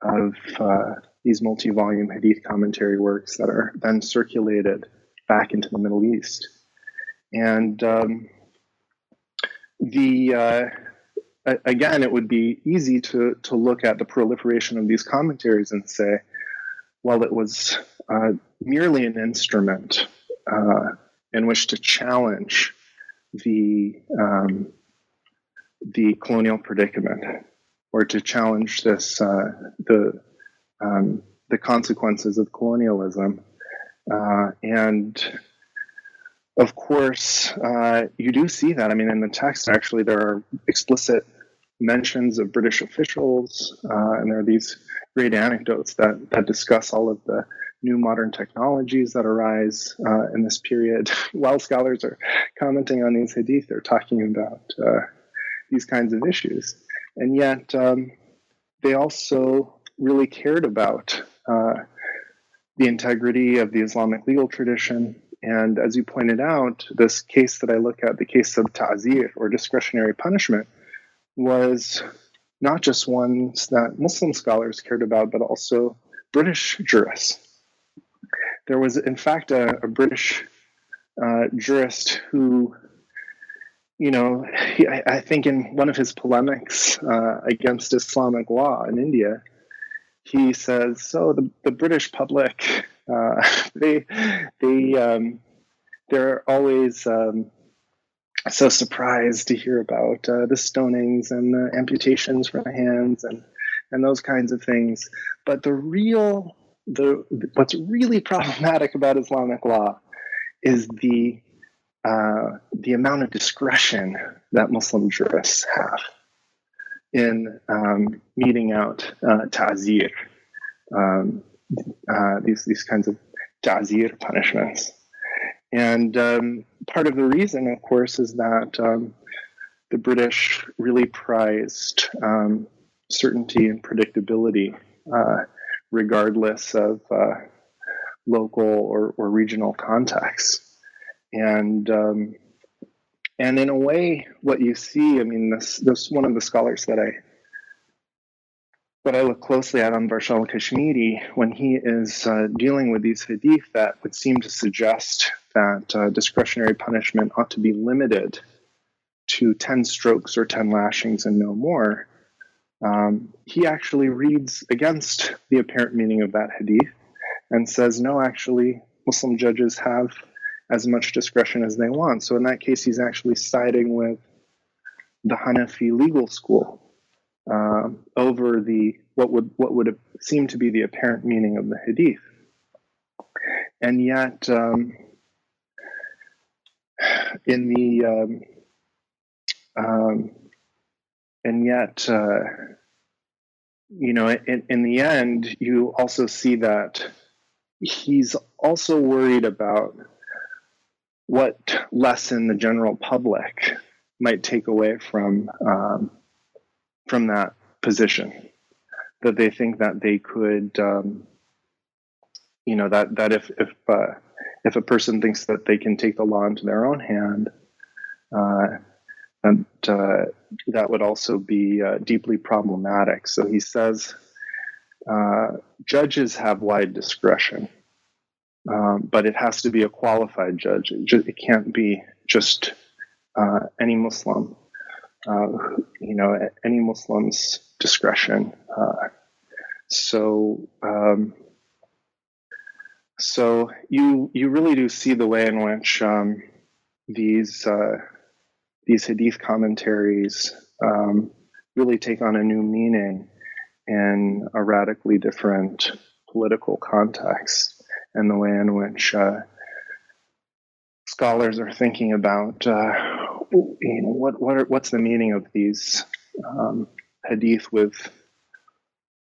of 0.01 0.33
uh, 0.59 0.95
these 1.25 1.41
multi-volume 1.41 2.09
hadith 2.09 2.41
commentary 2.43 2.97
works 2.97 3.37
that 3.37 3.49
are 3.49 3.73
then 3.81 4.01
circulated 4.01 4.85
back 5.27 5.51
into 5.51 5.69
the 5.69 5.77
Middle 5.77 6.05
East, 6.05 6.47
and 7.33 7.83
um, 7.83 8.29
the 9.81 10.33
uh, 10.33 10.69
again, 11.65 12.03
it 12.03 12.11
would 12.11 12.27
be 12.27 12.61
easy 12.65 13.01
to, 13.01 13.35
to 13.43 13.55
look 13.55 13.83
at 13.83 13.97
the 13.97 14.05
proliferation 14.05 14.77
of 14.77 14.87
these 14.87 15.03
commentaries 15.03 15.71
and 15.71 15.89
say, 15.89 16.19
well, 17.03 17.23
it 17.23 17.31
was 17.31 17.77
uh, 18.09 18.31
merely 18.61 19.05
an 19.05 19.17
instrument 19.17 20.07
uh, 20.51 20.95
in 21.33 21.47
which 21.47 21.67
to 21.67 21.77
challenge 21.77 22.73
the 23.33 24.01
um, 24.19 24.67
the 25.81 26.15
colonial 26.15 26.57
predicament, 26.57 27.23
or 27.93 28.05
to 28.05 28.21
challenge 28.21 28.81
this 28.83 29.21
uh, 29.21 29.51
the 29.79 30.21
um, 30.81 31.23
the 31.49 31.57
consequences 31.57 32.37
of 32.37 32.51
colonialism, 32.51 33.41
uh, 34.11 34.51
and 34.63 35.39
of 36.59 36.75
course, 36.75 37.51
uh, 37.53 38.07
you 38.17 38.31
do 38.31 38.47
see 38.49 38.73
that. 38.73 38.91
I 38.91 38.93
mean, 38.93 39.09
in 39.09 39.21
the 39.21 39.29
text, 39.29 39.69
actually, 39.69 40.03
there 40.03 40.19
are 40.19 40.43
explicit 40.67 41.25
mentions 41.79 42.37
of 42.37 42.51
British 42.51 42.81
officials, 42.81 43.79
uh, 43.89 44.19
and 44.19 44.29
there 44.29 44.39
are 44.39 44.43
these 44.43 44.77
great 45.15 45.33
anecdotes 45.33 45.93
that, 45.95 46.29
that 46.31 46.45
discuss 46.45 46.91
all 46.91 47.09
of 47.09 47.19
the 47.25 47.45
new 47.81 47.97
modern 47.97 48.31
technologies 48.31 49.13
that 49.13 49.25
arise 49.25 49.95
uh, 50.05 50.31
in 50.33 50.43
this 50.43 50.59
period. 50.59 51.09
While 51.31 51.59
scholars 51.59 52.03
are 52.03 52.17
commenting 52.57 53.03
on 53.03 53.13
these 53.13 53.33
hadith, 53.33 53.67
they're 53.67 53.81
talking 53.81 54.23
about 54.23 54.61
uh, 54.77 55.01
these 55.69 55.85
kinds 55.85 56.13
of 56.13 56.23
issues. 56.27 56.75
And 57.15 57.35
yet, 57.35 57.73
um, 57.75 58.11
they 58.81 58.93
also 58.93 59.79
really 59.97 60.27
cared 60.27 60.65
about 60.65 61.21
uh, 61.47 61.73
the 62.77 62.87
integrity 62.87 63.57
of 63.57 63.71
the 63.71 63.81
Islamic 63.81 64.25
legal 64.25 64.47
tradition. 64.47 65.21
And 65.41 65.79
as 65.79 65.95
you 65.95 66.03
pointed 66.03 66.39
out, 66.39 66.85
this 66.91 67.21
case 67.21 67.59
that 67.59 67.69
I 67.69 67.77
look 67.77 68.03
at, 68.03 68.17
the 68.17 68.25
case 68.25 68.57
of 68.57 68.71
ta'zir 68.73 69.31
or 69.35 69.49
discretionary 69.49 70.13
punishment, 70.13 70.67
was 71.35 72.03
not 72.61 72.81
just 72.81 73.07
ones 73.07 73.67
that 73.67 73.97
Muslim 73.97 74.33
scholars 74.33 74.81
cared 74.81 75.01
about, 75.01 75.31
but 75.31 75.41
also 75.41 75.97
British 76.31 76.77
jurists. 76.83 77.39
There 78.69 78.77
was, 78.77 78.97
in 78.97 79.15
fact, 79.15 79.49
a, 79.49 79.83
a 79.83 79.87
British 79.87 80.45
uh, 81.19 81.45
jurist 81.55 82.21
who, 82.29 82.75
you 83.97 84.11
know, 84.11 84.45
he, 84.75 84.87
I, 84.87 85.01
I, 85.07 85.21
think 85.21 85.47
in 85.47 85.75
one 85.75 85.89
of 85.89 85.97
his 85.97 86.13
polemics 86.13 86.99
uh, 86.99 87.41
against 87.47 87.95
Islamic 87.95 88.51
law 88.51 88.83
in 88.83 88.99
India, 88.99 89.41
he 90.23 90.53
says, 90.53 91.01
"So 91.01 91.33
the, 91.33 91.49
the 91.63 91.71
British 91.71 92.11
public, 92.11 92.85
uh, 93.11 93.41
they 93.75 94.05
they 94.61 94.93
um, 94.93 95.39
they're 96.09 96.47
always 96.47 97.07
um, 97.07 97.49
so 98.49 98.69
surprised 98.69 99.47
to 99.47 99.55
hear 99.55 99.81
about 99.81 100.29
uh, 100.29 100.45
the 100.45 100.55
stonings 100.55 101.31
and 101.31 101.51
the 101.55 101.75
amputations 101.75 102.49
from 102.49 102.65
the 102.65 102.71
hands 102.71 103.23
and 103.23 103.43
and 103.91 104.03
those 104.03 104.21
kinds 104.21 104.51
of 104.51 104.61
things. 104.61 105.09
But 105.43 105.63
the 105.63 105.73
real 105.73 106.55
the 106.89 107.23
what's 107.53 107.75
really 107.75 108.19
problematic 108.19 108.95
about 108.95 109.17
Islamic 109.17 109.63
law 109.65 109.99
is 110.63 110.87
the 110.87 111.41
uh, 112.03 112.57
the 112.73 112.93
amount 112.93 113.23
of 113.23 113.29
discretion 113.29 114.17
that 114.51 114.71
Muslim 114.71 115.09
jurists 115.09 115.65
have 115.75 115.99
in 117.13 117.59
um, 117.67 118.21
meting 118.37 118.71
out 118.71 119.11
uh, 119.27 119.45
ta'zir, 119.51 120.09
um, 120.95 121.43
uh, 122.11 122.39
these 122.43 122.65
these 122.65 122.83
kinds 122.83 123.07
of 123.07 123.17
ta'zir 123.61 124.15
punishments. 124.19 124.91
And 125.71 126.17
um, 126.17 126.65
part 126.87 127.07
of 127.07 127.15
the 127.15 127.25
reason, 127.25 127.67
of 127.67 127.81
course, 127.81 128.17
is 128.17 128.33
that 128.35 128.79
um, 128.79 129.13
the 129.91 129.97
British 129.97 130.65
really 130.77 131.05
prized 131.05 132.09
um, 132.23 132.67
certainty 133.11 133.67
and 133.67 133.83
predictability, 133.83 134.75
uh, 135.13 135.43
regardless 135.91 136.75
of 136.75 137.01
uh, 137.11 137.35
local 138.27 138.63
or, 138.63 139.13
or, 139.17 139.29
regional 139.29 139.73
context. 139.73 140.61
And 141.33 141.89
um, 141.89 142.35
and 143.37 143.57
in 143.57 143.69
a 143.69 143.75
way, 143.75 144.27
what 144.41 144.59
you 144.59 144.75
see, 144.75 145.19
I 145.19 145.23
mean, 145.23 145.49
this 145.49 145.77
this 145.77 146.09
one 146.09 146.25
of 146.25 146.33
the 146.33 146.41
scholars 146.41 146.85
that 146.85 146.99
I 146.99 147.19
that 149.05 149.15
I 149.15 149.21
look 149.21 149.39
closely 149.39 149.81
at 149.81 149.93
Anwar 149.93 150.21
Shah 150.21 150.43
Kashmiri 150.43 151.21
when 151.35 151.51
he 151.51 151.79
is 151.81 152.27
uh, 152.27 152.47
dealing 152.57 152.91
with 152.91 153.01
these 153.01 153.23
hadith 153.23 153.71
that 153.73 153.95
would 154.03 154.13
seem 154.13 154.41
to 154.41 154.49
suggest 154.49 155.31
that 155.55 155.95
uh, 155.95 156.09
discretionary 156.09 156.73
punishment 156.73 157.31
ought 157.37 157.51
to 157.51 157.59
be 157.59 157.73
limited 157.73 158.39
to 159.27 159.53
10 159.53 159.85
strokes 159.85 160.37
or 160.37 160.45
10 160.45 160.69
lashings 160.69 161.25
and 161.25 161.39
no 161.39 161.55
more, 161.55 162.08
um, 162.85 163.33
he 163.45 163.65
actually 163.65 164.09
reads 164.09 164.63
against 164.69 165.35
the 165.49 165.59
apparent 165.59 165.95
meaning 165.95 166.21
of 166.21 166.31
that 166.33 166.49
hadith 166.57 166.93
and 167.51 167.67
says, 167.67 167.99
no, 167.99 168.21
actually, 168.21 168.81
Muslim 169.05 169.37
judges 169.37 169.77
have 169.77 170.13
as 170.71 170.87
much 170.87 171.13
discretion 171.13 171.63
as 171.63 171.75
they 171.77 171.89
want. 171.89 172.23
So 172.23 172.35
in 172.35 172.43
that 172.43 172.59
case, 172.59 172.83
he's 172.83 172.99
actually 172.99 173.35
siding 173.35 173.93
with 173.93 174.19
the 175.23 175.35
Hanafi 175.35 175.91
legal 175.91 176.27
school 176.27 176.81
uh, 177.51 177.89
over 178.15 178.61
the 178.61 178.95
what 179.15 179.31
would 179.31 179.51
what 179.57 179.73
would 179.73 179.99
seem 180.21 180.47
to 180.47 180.57
be 180.57 180.69
the 180.69 180.83
apparent 180.83 181.25
meaning 181.25 181.57
of 181.57 181.67
the 181.67 181.79
hadith. 181.85 182.21
And 183.81 184.03
yet, 184.03 184.47
um, 184.49 184.93
in 187.45 187.73
the 187.73 188.05
um, 188.05 188.41
um, 189.75 190.31
and 191.43 191.65
yet 191.65 192.07
uh, 192.09 192.39
you 193.89 194.13
know 194.13 194.29
in, 194.29 194.63
in 194.69 194.83
the 194.83 195.01
end 195.01 195.55
you 195.59 195.93
also 195.97 196.27
see 196.27 196.57
that 196.57 197.05
he's 197.79 198.35
also 198.57 198.99
worried 198.99 199.45
about 199.45 199.95
what 201.27 201.85
lesson 201.91 202.47
the 202.47 202.55
general 202.55 202.95
public 202.95 203.77
might 204.19 204.43
take 204.43 204.67
away 204.67 204.97
from 204.97 205.49
um, 205.65 206.11
from 207.07 207.27
that 207.27 207.53
position. 207.81 208.49
That 209.21 209.35
they 209.35 209.49
think 209.49 209.79
that 209.79 210.01
they 210.01 210.17
could 210.17 210.77
um, 210.79 211.27
you 212.65 212.75
know 212.75 212.89
that 212.89 213.15
that 213.15 213.31
if 213.31 213.51
if 213.57 213.69
uh, 213.87 214.15
if 214.63 214.75
a 214.75 214.81
person 214.81 215.21
thinks 215.21 215.45
that 215.45 215.65
they 215.65 215.77
can 215.77 215.97
take 215.97 216.17
the 216.17 216.23
law 216.23 216.45
into 216.45 216.65
their 216.65 216.85
own 216.85 216.99
hand, 216.99 217.49
uh, 218.35 218.77
and 219.43 219.65
uh, 219.87 220.25
that 220.67 220.89
would 220.89 221.01
also 221.01 221.37
be 221.37 221.81
uh, 221.81 221.97
deeply 221.99 222.37
problematic. 222.37 223.27
So 223.27 223.45
he 223.45 223.59
says 223.59 224.15
uh, 225.09 225.57
judges 225.85 226.35
have 226.35 226.61
wide 226.61 226.93
discretion, 226.93 227.69
um, 228.69 229.07
but 229.09 229.25
it 229.25 229.35
has 229.35 229.61
to 229.63 229.69
be 229.69 229.83
a 229.83 229.89
qualified 229.89 230.57
judge. 230.57 230.91
It, 230.91 231.27
it 231.27 231.37
can't 231.37 231.73
be 231.73 232.03
just 232.27 232.73
uh, 233.35 233.59
any 233.79 233.95
Muslim. 233.95 234.55
Uh, 235.27 235.47
you 235.99 236.15
know, 236.15 236.39
any 236.63 236.79
Muslim's 236.79 237.59
discretion. 237.79 238.53
so. 239.89 240.67
Um, 240.81 241.33
so 243.19 243.71
you 243.89 244.31
you 244.33 244.49
really 244.49 244.75
do 244.75 244.87
see 244.87 245.13
the 245.13 245.27
way 245.27 245.45
in 245.45 245.61
which 245.61 246.01
um, 246.01 246.41
these 247.07 247.67
uh, 247.67 247.97
these 248.89 249.05
hadith 249.05 249.37
commentaries 249.37 250.51
um, 250.83 251.29
really 251.75 251.99
take 251.99 252.23
on 252.23 252.35
a 252.35 252.43
new 252.43 252.63
meaning 252.63 253.29
in 253.85 254.47
a 254.55 254.63
radically 254.63 255.19
different 255.19 255.91
political 256.31 256.75
context, 256.75 257.83
and 258.15 258.27
the 258.27 258.35
way 258.35 258.49
in 258.49 258.73
which 258.73 259.13
uh, 259.13 259.41
scholars 261.07 261.59
are 261.59 261.71
thinking 261.71 262.13
about 262.13 262.65
uh, 262.65 262.91
you 263.51 264.01
know 264.01 264.09
what 264.09 264.41
what 264.41 264.57
are, 264.57 264.65
what's 264.65 264.89
the 264.89 264.97
meaning 264.97 265.33
of 265.33 265.45
these 265.53 266.03
um, 266.43 266.87
hadith 267.27 267.71
with 267.71 267.93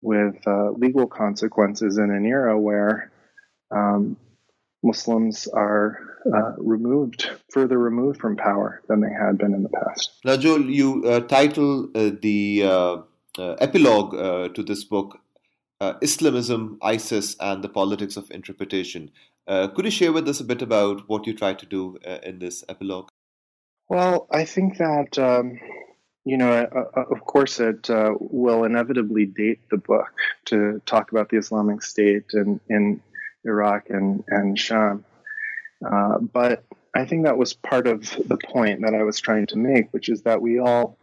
with 0.01 0.37
uh, 0.47 0.71
legal 0.77 1.07
consequences 1.07 1.97
in 1.97 2.09
an 2.09 2.25
era 2.25 2.57
where 2.57 3.11
um, 3.75 4.15
Muslims 4.81 5.45
are 5.47 6.06
uh, 6.25 6.53
removed, 6.57 7.29
further 7.51 7.77
removed 7.77 8.19
from 8.19 8.35
power 8.35 8.81
than 8.87 9.01
they 9.01 9.11
had 9.11 9.37
been 9.37 9.53
in 9.53 9.63
the 9.63 9.69
past. 9.69 10.11
Now, 10.25 10.37
Joel, 10.37 10.69
you 10.69 11.03
uh, 11.05 11.21
title 11.21 11.89
uh, 11.95 12.11
the 12.21 12.63
uh, 12.63 12.97
uh, 13.37 13.53
epilogue 13.59 14.15
uh, 14.15 14.49
to 14.49 14.63
this 14.63 14.83
book 14.83 15.19
Islamism, 16.01 16.79
ISIS, 16.81 17.35
and 17.39 17.63
the 17.63 17.69
Politics 17.69 18.17
of 18.17 18.31
Interpretation. 18.31 19.11
could 19.47 19.85
you 19.85 19.91
share 19.91 20.11
with 20.11 20.27
us 20.27 20.39
a 20.39 20.43
bit 20.43 20.63
about 20.63 21.07
what 21.07 21.27
you 21.27 21.35
try 21.35 21.53
to 21.53 21.65
do 21.67 21.97
in 22.23 22.39
this 22.39 22.63
epilogue? 22.67 23.09
Well, 23.87 24.27
I 24.31 24.45
think 24.45 24.77
that. 24.77 25.19
Um, 25.19 25.59
you 26.27 26.35
know, 26.35 26.51
uh, 26.51 27.03
of 27.09 27.21
course, 27.21 27.61
it 27.61 27.89
uh, 27.89 28.11
will 28.19 28.65
inevitably 28.65 29.27
date 29.27 29.61
the 29.69 29.77
book 29.77 30.11
to 30.47 30.81
talk 30.85 31.13
about 31.13 31.29
the 31.29 31.37
Islamic 31.37 31.81
State 31.81 32.33
and 32.33 32.59
in 32.67 33.01
Iraq 33.45 33.89
and, 33.89 34.25
and 34.27 34.59
Sham. 34.59 35.05
Uh, 35.85 36.19
but 36.19 36.63
I 36.95 37.05
think 37.05 37.25
that 37.25 37.37
was 37.37 37.53
part 37.53 37.87
of 37.87 38.01
the 38.25 38.37
point 38.37 38.81
that 38.81 38.95
I 38.95 39.03
was 39.03 39.19
trying 39.19 39.47
to 39.47 39.57
make, 39.57 39.93
which 39.93 40.09
is 40.09 40.23
that 40.23 40.41
we 40.41 40.59
all 40.59 40.97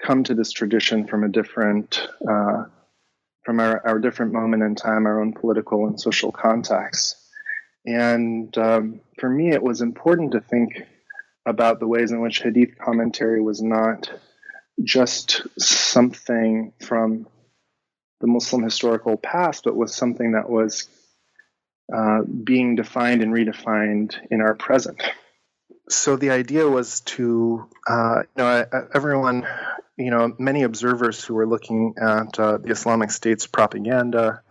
come 0.00 0.24
to 0.24 0.34
this 0.34 0.52
tradition 0.52 1.06
from 1.06 1.24
a 1.24 1.28
different, 1.28 2.06
uh, 2.28 2.64
from 3.44 3.60
our, 3.60 3.86
our 3.86 3.98
different 3.98 4.32
moment 4.32 4.62
in 4.62 4.74
time, 4.74 5.06
our 5.06 5.20
own 5.20 5.32
political 5.32 5.86
and 5.86 6.00
social 6.00 6.32
contexts. 6.32 7.16
And 7.86 8.56
um, 8.58 9.00
for 9.18 9.28
me, 9.28 9.50
it 9.50 9.62
was 9.62 9.80
important 9.80 10.32
to 10.32 10.40
think 10.40 10.82
about 11.46 11.80
the 11.80 11.88
ways 11.88 12.12
in 12.12 12.20
which 12.20 12.42
Hadith 12.42 12.78
commentary 12.78 13.40
was 13.42 13.60
not 13.62 14.10
just 14.82 15.42
something 15.58 16.72
from 16.80 17.26
the 18.20 18.26
Muslim 18.26 18.62
historical 18.62 19.16
past, 19.16 19.64
but 19.64 19.76
was 19.76 19.94
something 19.94 20.32
that 20.32 20.48
was 20.48 20.88
uh, 21.92 22.22
being 22.22 22.76
defined 22.76 23.22
and 23.22 23.32
redefined 23.32 24.14
in 24.30 24.40
our 24.40 24.54
present. 24.54 25.02
so 25.88 26.16
the 26.16 26.30
idea 26.30 26.68
was 26.68 27.00
to, 27.00 27.68
uh, 27.86 28.22
you 28.36 28.42
know, 28.42 28.64
everyone, 28.94 29.46
you 29.96 30.10
know, 30.10 30.34
many 30.38 30.62
observers 30.62 31.22
who 31.24 31.34
were 31.34 31.46
looking 31.46 31.94
at 32.00 32.38
uh, 32.38 32.58
the 32.58 32.70
Islamic 32.70 33.10
State's 33.10 33.46
propaganda 33.46 34.42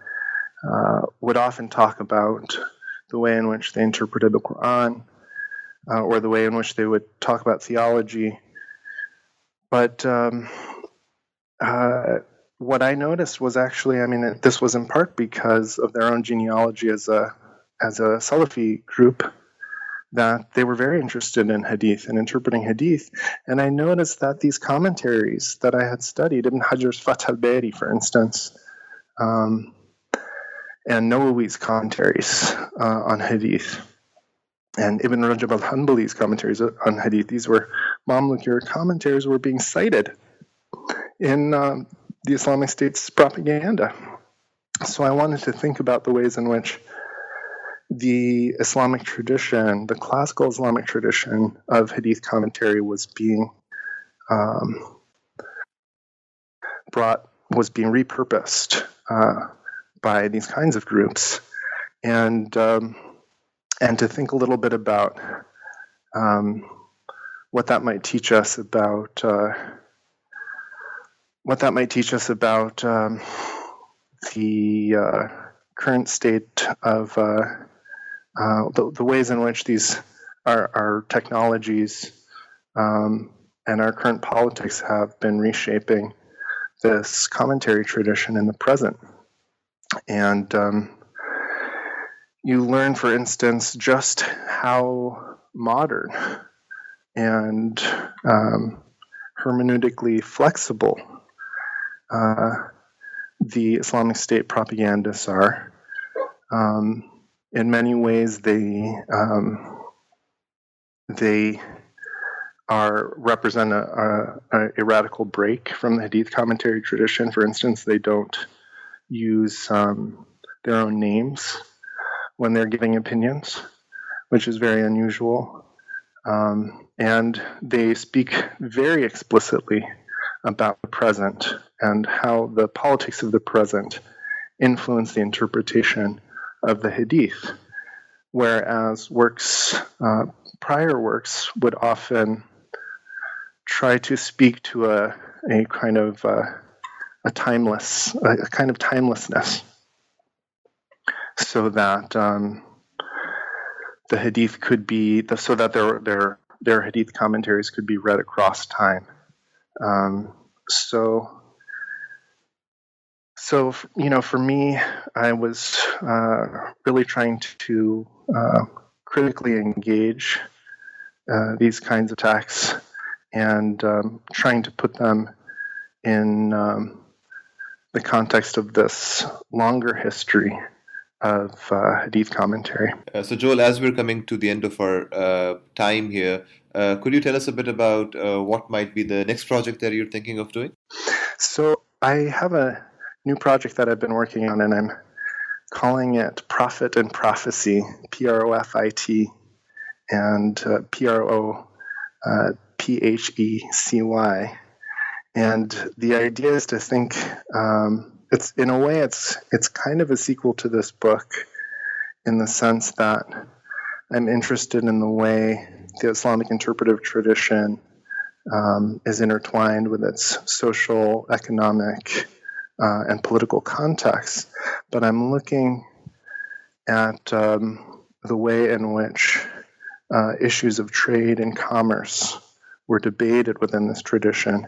uh, 0.68 1.02
would 1.20 1.38
often 1.38 1.70
talk 1.70 2.00
about 2.00 2.60
the 3.10 3.18
way 3.18 3.36
in 3.38 3.48
which 3.48 3.74
they 3.74 3.82
interpreted 3.82 4.32
the 4.32 4.40
Quran 4.40 5.04
uh, 5.90 6.02
or 6.02 6.20
the 6.20 6.30
way 6.30 6.46
in 6.46 6.56
which 6.56 6.76
they 6.76 6.86
would 6.86 7.04
talk 7.20 7.42
about 7.42 7.64
theology. 7.64 8.40
But 9.70 10.06
um, 10.06 10.50
what 12.62 12.84
I 12.84 12.94
noticed 12.94 13.42
was 13.42 13.58
actually, 13.58 14.00
I 14.00 14.06
mean, 14.06 14.40
this 14.42 14.62
was 14.62 14.76
in 14.76 14.88
part 14.88 15.16
because 15.16 15.80
of 15.80 15.94
their 15.94 16.04
own 16.04 16.22
genealogy 16.22 16.90
as 16.90 17.08
a 17.08 17.36
as 17.82 18.00
a 18.00 18.20
Salafi 18.22 18.86
group 18.86 19.24
that 20.14 20.54
they 20.54 20.64
were 20.64 20.76
very 20.76 21.02
interested 21.02 21.50
in 21.50 21.64
hadith 21.64 22.08
and 22.08 22.20
interpreting 22.20 22.62
hadith. 22.62 23.10
And 23.48 23.60
I 23.60 23.70
noticed 23.70 24.20
that 24.20 24.40
these 24.40 24.60
commentaries 24.60 25.58
that 25.62 25.74
I 25.74 25.88
had 25.88 26.04
studied, 26.04 26.46
Ibn 26.46 26.60
Hajar's 26.60 27.00
Fath 27.00 27.28
al-Bari, 27.28 27.72
for 27.72 27.92
instance, 27.92 28.56
um, 29.20 29.74
and 30.88 31.12
Nawawi's 31.12 31.58
commentaries 31.58 32.54
uh, 32.80 33.02
on 33.04 33.20
hadith, 33.20 33.82
and 34.78 35.04
Ibn 35.04 35.22
Rajab 35.22 35.52
al-Hanbali's 35.52 36.14
commentaries 36.14 36.62
on 36.62 37.00
hadith, 37.00 37.28
these 37.28 37.48
were 37.48 37.70
Mamluk 38.08 38.68
commentaries 38.68 39.26
were 39.26 39.40
being 39.40 39.60
cited 39.60 40.12
in 41.20 41.54
um, 41.54 41.88
the 42.24 42.34
Islamic 42.34 42.70
State's 42.70 43.10
propaganda. 43.10 43.94
So 44.86 45.04
I 45.04 45.12
wanted 45.12 45.42
to 45.42 45.52
think 45.52 45.80
about 45.80 46.04
the 46.04 46.12
ways 46.12 46.38
in 46.38 46.50
which 46.50 46.80
the 47.90 48.56
Islamic 48.60 49.04
tradition, 49.04 49.86
the 49.86 49.96
classical 49.96 50.48
Islamic 50.48 50.86
tradition 50.86 51.58
of 51.68 51.92
Hadith 51.92 52.22
commentary, 52.22 52.82
was 52.82 53.06
being 53.06 53.52
um, 54.30 54.98
brought, 56.92 57.28
was 57.50 57.70
being 57.70 57.90
repurposed 57.90 58.86
uh, 59.10 59.48
by 60.02 60.30
these 60.30 60.48
kinds 60.48 60.76
of 60.76 60.86
groups, 60.86 61.42
and 62.04 62.56
um, 62.56 62.96
and 63.82 64.00
to 64.00 64.08
think 64.08 64.32
a 64.32 64.38
little 64.38 64.58
bit 64.58 64.74
about 64.74 65.20
um, 66.16 66.70
what 67.52 67.68
that 67.68 67.84
might 67.84 68.04
teach 68.04 68.32
us 68.32 68.58
about. 68.58 69.24
Uh, 69.24 69.54
what 71.44 71.60
that 71.60 71.74
might 71.74 71.90
teach 71.90 72.14
us 72.14 72.30
about 72.30 72.84
um, 72.84 73.20
the 74.34 74.96
uh, 74.96 75.28
current 75.76 76.08
state 76.08 76.68
of 76.84 77.18
uh, 77.18 77.42
uh, 78.40 78.70
the, 78.74 78.92
the, 78.94 79.04
ways 79.04 79.32
in 79.32 79.42
which 79.42 79.64
these 79.64 80.00
our, 80.46 80.70
our 80.74 81.06
technologies 81.10 82.12
um, 82.76 83.32
and 83.68 83.82
our 83.82 83.92
current 83.92 84.22
politics 84.22 84.82
have 84.88 85.20
been 85.20 85.40
reshaping 85.40 86.14
this 86.84 87.28
commentary 87.28 87.86
tradition 87.86 88.38
in 88.38 88.48
the 88.48 88.54
present. 88.54 88.98
And 90.08 90.54
um, 90.56 90.90
you 92.44 92.66
learn, 92.66 92.96
for 92.96 93.14
instance, 93.14 93.76
just 93.76 94.22
how 94.22 95.38
modern 95.54 96.12
and 97.16 97.80
um, 98.24 98.82
hermeneutically 99.44 100.24
flexible 100.24 101.00
uh, 102.12 102.56
the 103.40 103.76
Islamic 103.76 104.18
State 104.18 104.48
propagandists 104.48 105.28
are. 105.28 105.72
Um, 106.52 107.10
in 107.54 107.72
many 107.72 107.96
ways, 107.96 108.40
they 108.40 108.94
um, 109.14 109.80
they 111.10 111.60
are 112.70 113.14
represent 113.18 113.74
a, 113.74 114.40
a, 114.52 114.68
a, 114.78 114.86
radical 114.86 115.26
break 115.26 115.70
from 115.70 115.98
the 115.98 116.04
Hadith 116.04 116.32
commentary 116.32 116.82
tradition. 116.82 117.32
For 117.32 117.46
instance, 117.46 117.84
they 117.84 117.98
don't 117.98 118.38
use 119.10 119.70
um, 119.70 120.26
their 120.64 120.76
own 120.76 121.00
names 121.00 121.58
when 122.38 122.54
they're 122.54 122.66
giving 122.66 122.96
opinions, 122.96 123.62
which 124.30 124.48
is 124.48 124.56
very 124.58 124.84
unusual. 124.84 125.66
Um, 126.26 126.88
and 126.98 127.42
they 127.62 127.94
speak 127.96 128.34
very 128.60 129.04
explicitly 129.04 129.86
about 130.44 130.82
the 130.82 130.88
present 130.88 131.56
and 131.80 132.06
how 132.06 132.48
the 132.48 132.68
politics 132.68 133.24
of 133.24 133.32
the 133.32 133.40
present 133.40 134.00
influence 134.60 135.14
the 135.14 135.22
interpretation 135.22 136.22
of 136.64 136.82
the 136.82 136.92
Hadith, 136.92 137.52
whereas 138.32 139.10
works, 139.10 139.76
uh, 140.00 140.26
prior 140.60 141.00
works, 141.00 141.50
would 141.56 141.76
often 141.76 142.44
try 143.66 143.98
to 143.98 144.16
speak 144.16 144.62
to 144.64 144.86
a, 144.92 145.16
a 145.50 145.66
kind 145.66 145.98
of 145.98 146.24
uh, 146.24 146.44
a 147.26 147.32
timeless, 147.32 148.16
a, 148.16 148.38
kind 148.50 148.70
of 148.70 148.78
timelessness, 148.78 149.64
so 151.38 151.70
that 151.70 152.16
um, 152.16 152.64
the 154.10 154.18
Hadith 154.18 154.60
could 154.60 154.86
be, 154.86 155.24
so 155.36 155.56
that 155.56 155.74
their 155.74 156.00
their 156.00 156.40
their 156.62 156.82
Hadith 156.82 157.14
commentaries 157.14 157.70
could 157.72 157.88
be 157.88 157.98
read 157.98 158.20
across 158.20 158.68
time. 158.68 159.08
Um, 159.80 160.34
so, 160.70 161.42
so 163.38 163.74
you 163.96 164.10
know, 164.10 164.22
for 164.22 164.38
me, 164.38 164.80
I 165.16 165.34
was 165.34 165.80
uh, 166.02 166.72
really 166.86 167.06
trying 167.06 167.40
to 167.60 168.08
uh, 168.36 168.66
critically 169.06 169.54
engage 169.54 170.40
uh, 171.32 171.56
these 171.60 171.80
kinds 171.80 172.12
of 172.12 172.18
attacks 172.18 172.74
and 173.34 173.84
um, 173.84 174.22
trying 174.34 174.64
to 174.64 174.72
put 174.72 174.96
them 174.96 175.30
in 176.04 176.54
um, 176.54 177.02
the 177.94 178.02
context 178.02 178.58
of 178.58 178.74
this 178.74 179.26
longer 179.52 179.94
history 179.94 180.58
of 181.22 181.72
uh, 181.72 182.02
hadith 182.02 182.32
commentary. 182.32 182.94
Uh, 183.14 183.22
so, 183.22 183.36
Joel, 183.36 183.62
as 183.62 183.80
we're 183.80 183.92
coming 183.92 184.26
to 184.26 184.38
the 184.38 184.50
end 184.50 184.66
of 184.66 184.80
our 184.80 185.14
uh, 185.14 185.56
time 185.76 186.10
here, 186.10 186.46
uh, 186.74 186.96
could 186.98 187.14
you 187.14 187.22
tell 187.22 187.36
us 187.36 187.48
a 187.48 187.52
bit 187.52 187.68
about 187.68 188.16
uh, 188.16 188.42
what 188.42 188.70
might 188.70 188.94
be 188.96 189.04
the 189.04 189.26
next 189.26 189.46
project 189.46 189.82
that 189.82 189.94
you're 189.94 190.10
thinking 190.10 190.40
of 190.40 190.52
doing? 190.52 190.72
So, 191.38 191.82
I 192.02 192.14
have 192.14 192.54
a 192.54 192.86
new 193.26 193.36
project 193.36 193.76
that 193.78 193.90
I've 193.90 194.00
been 194.00 194.14
working 194.14 194.50
on, 194.50 194.62
and 194.62 194.74
I'm 194.74 194.92
calling 195.74 196.16
it 196.16 196.48
Profit 196.48 196.96
and 196.96 197.12
Prophecy, 197.12 197.84
P 198.12 198.28
R 198.28 198.46
O 198.46 198.54
F 198.54 198.76
I 198.76 198.90
T, 198.90 199.30
and 200.10 200.62
uh, 200.66 200.80
P 200.92 201.08
R 201.08 201.24
O 201.24 201.68
P 202.78 202.98
H 202.98 203.40
E 203.40 203.60
C 203.72 204.02
Y. 204.02 204.60
And 205.36 205.72
the 205.98 206.16
idea 206.16 206.54
is 206.54 206.68
to 206.68 206.80
think. 206.80 207.16
Um, 207.54 208.12
it's 208.32 208.54
in 208.54 208.70
a 208.70 208.80
way 208.80 209.00
it's 209.00 209.38
it's 209.52 209.68
kind 209.68 210.02
of 210.02 210.10
a 210.10 210.18
sequel 210.18 210.54
to 210.56 210.70
this 210.70 210.92
book 210.92 211.34
in 212.26 212.38
the 212.38 212.48
sense 212.48 212.92
that 212.94 213.26
I'm 214.12 214.30
interested 214.30 214.84
in 214.84 215.00
the 215.00 215.10
way 215.10 215.68
the 216.00 216.10
Islamic 216.10 216.52
interpretive 216.52 217.02
tradition 217.02 217.80
um, 218.52 219.02
is 219.06 219.22
intertwined 219.22 219.88
with 219.88 220.04
its 220.04 220.38
social, 220.46 221.26
economic, 221.30 222.28
uh, 222.82 223.04
and 223.08 223.24
political 223.24 223.62
context. 223.62 224.50
But 224.90 225.04
I'm 225.04 225.32
looking 225.32 225.86
at 226.88 227.32
um, 227.34 228.02
the 228.24 228.36
way 228.36 228.72
in 228.72 228.94
which 228.94 229.40
uh, 230.14 230.34
issues 230.42 230.80
of 230.80 230.92
trade 230.92 231.40
and 231.40 231.56
commerce 231.56 232.38
were 232.88 233.00
debated 233.00 233.60
within 233.60 233.88
this 233.88 234.02
tradition 234.02 234.68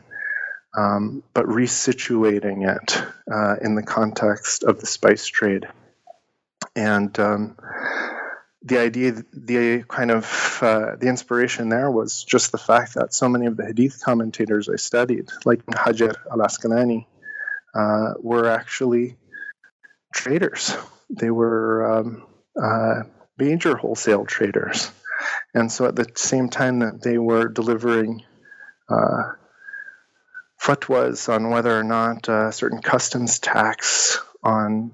um, 0.78 1.24
but 1.34 1.46
resituating 1.46 2.68
it 2.68 3.04
uh, 3.32 3.56
in 3.62 3.76
the 3.76 3.84
context 3.84 4.64
of 4.64 4.80
the 4.80 4.86
spice 4.86 5.26
trade. 5.26 5.68
And 6.76 7.18
um, 7.20 7.58
the 8.64 8.80
idea, 8.80 9.24
the 9.34 9.84
kind 9.88 10.10
of 10.10 10.60
uh, 10.62 10.96
the 10.96 11.08
inspiration 11.08 11.70
there 11.70 11.92
was 11.92 12.24
just 12.24 12.52
the 12.52 12.58
fact 12.58 12.96
that 12.96 13.14
so 13.14 13.28
many 13.28 13.46
of 13.46 13.58
the 13.58 13.66
Hadith 13.66 14.02
commentators 14.02 14.70
I 14.70 14.78
studied, 14.78 15.30
like 15.46 15.66
Hajar 15.66 16.16
al 16.32 16.38
Asqalani, 16.38 17.06
uh, 17.76 18.14
were 18.20 18.50
actually 18.50 19.18
traders. 20.14 20.76
They 21.10 21.30
were 21.30 22.00
um, 22.00 22.28
uh, 22.62 23.04
major 23.38 23.76
wholesale 23.76 24.26
traders. 24.26 24.92
And 25.54 25.72
so 25.72 25.86
at 25.86 25.96
the 25.96 26.10
same 26.16 26.50
time 26.50 26.80
that 26.80 27.02
they 27.02 27.18
were 27.18 27.48
delivering 27.48 28.24
uh, 28.90 29.34
fatwas 30.62 31.28
on 31.28 31.50
whether 31.50 31.78
or 31.78 31.84
not 31.84 32.30
a 32.30 32.52
certain 32.52 32.82
customs 32.82 33.40
tax 33.40 34.20
on 34.42 34.92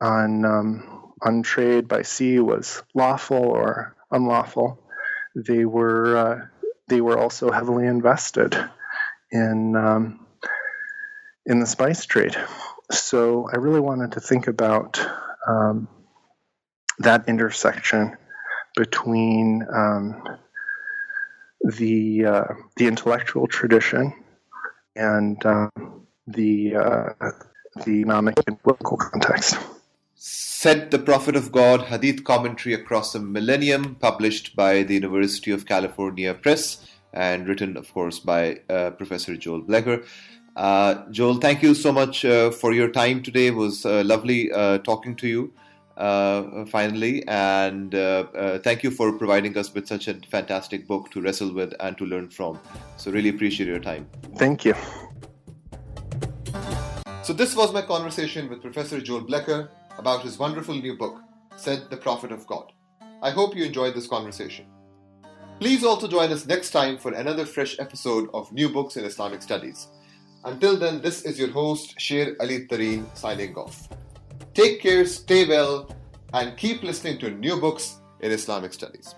on 0.00 0.44
um, 0.44 0.93
on 1.22 1.42
trade 1.42 1.88
by 1.88 2.02
sea 2.02 2.38
was 2.38 2.82
lawful 2.94 3.36
or 3.36 3.96
unlawful. 4.10 4.80
They 5.34 5.64
were 5.64 6.16
uh, 6.16 6.46
they 6.88 7.00
were 7.00 7.18
also 7.18 7.50
heavily 7.50 7.86
invested 7.86 8.56
in 9.30 9.76
um, 9.76 10.26
in 11.46 11.60
the 11.60 11.66
spice 11.66 12.06
trade. 12.06 12.36
So 12.90 13.48
I 13.52 13.56
really 13.56 13.80
wanted 13.80 14.12
to 14.12 14.20
think 14.20 14.46
about 14.46 15.00
um, 15.46 15.88
that 16.98 17.28
intersection 17.28 18.16
between 18.76 19.66
um, 19.72 20.22
the 21.60 22.26
uh, 22.26 22.44
the 22.76 22.86
intellectual 22.86 23.46
tradition 23.46 24.12
and 24.96 25.44
uh, 25.44 25.70
the 26.26 26.76
uh, 26.76 27.30
the 27.84 28.00
economic 28.00 28.36
and 28.46 28.62
political 28.62 28.96
context. 28.96 29.56
Said 30.26 30.90
the 30.90 30.98
Prophet 30.98 31.36
of 31.36 31.52
God 31.52 31.82
Hadith 31.82 32.24
Commentary 32.24 32.74
Across 32.74 33.14
a 33.14 33.20
Millennium, 33.20 33.96
published 33.96 34.56
by 34.56 34.82
the 34.82 34.94
University 34.94 35.50
of 35.50 35.66
California 35.66 36.32
Press 36.32 36.86
and 37.12 37.46
written, 37.46 37.76
of 37.76 37.92
course, 37.92 38.20
by 38.20 38.60
uh, 38.70 38.92
Professor 38.92 39.36
Joel 39.36 39.60
Blecher. 39.60 40.02
Uh, 40.56 41.04
Joel, 41.10 41.34
thank 41.34 41.62
you 41.62 41.74
so 41.74 41.92
much 41.92 42.24
uh, 42.24 42.50
for 42.50 42.72
your 42.72 42.88
time 42.88 43.22
today. 43.22 43.48
It 43.48 43.54
was 43.54 43.84
uh, 43.84 44.02
lovely 44.02 44.50
uh, 44.50 44.78
talking 44.78 45.14
to 45.16 45.28
you 45.28 45.52
uh, 45.98 46.64
finally, 46.64 47.22
and 47.28 47.92
thank 48.64 48.82
you 48.82 48.90
for 48.90 49.12
providing 49.12 49.58
us 49.58 49.74
with 49.74 49.86
such 49.86 50.08
a 50.08 50.14
fantastic 50.30 50.88
book 50.88 51.10
to 51.10 51.20
wrestle 51.20 51.52
with 51.52 51.74
and 51.80 51.98
to 51.98 52.06
learn 52.06 52.30
from. 52.30 52.58
So, 52.96 53.10
really 53.10 53.28
appreciate 53.28 53.66
your 53.66 53.78
time. 53.78 54.08
Thank 54.36 54.64
you. 54.64 54.74
So, 57.22 57.34
this 57.34 57.54
was 57.54 57.74
my 57.74 57.82
conversation 57.82 58.48
with 58.48 58.62
Professor 58.62 59.02
Joel 59.02 59.20
Blecher 59.20 59.68
about 59.98 60.22
his 60.22 60.38
wonderful 60.38 60.74
new 60.74 60.96
book, 60.96 61.20
Said 61.56 61.88
the 61.90 61.96
Prophet 61.96 62.32
of 62.32 62.46
God. 62.46 62.72
I 63.22 63.30
hope 63.30 63.56
you 63.56 63.64
enjoyed 63.64 63.94
this 63.94 64.06
conversation. 64.06 64.66
Please 65.60 65.84
also 65.84 66.08
join 66.08 66.32
us 66.32 66.46
next 66.46 66.70
time 66.70 66.98
for 66.98 67.12
another 67.12 67.46
fresh 67.46 67.78
episode 67.78 68.28
of 68.34 68.52
New 68.52 68.68
Books 68.68 68.96
in 68.96 69.04
Islamic 69.04 69.40
Studies. 69.40 69.88
Until 70.44 70.76
then, 70.76 71.00
this 71.00 71.22
is 71.22 71.38
your 71.38 71.50
host, 71.50 71.98
Sher 71.98 72.36
Ali 72.40 72.66
Tareen, 72.66 73.06
signing 73.16 73.54
off. 73.54 73.88
Take 74.52 74.80
care, 74.80 75.06
stay 75.06 75.48
well, 75.48 75.88
and 76.32 76.56
keep 76.56 76.82
listening 76.82 77.18
to 77.20 77.30
New 77.30 77.60
Books 77.60 77.98
in 78.20 78.32
Islamic 78.32 78.72
Studies. 78.72 79.14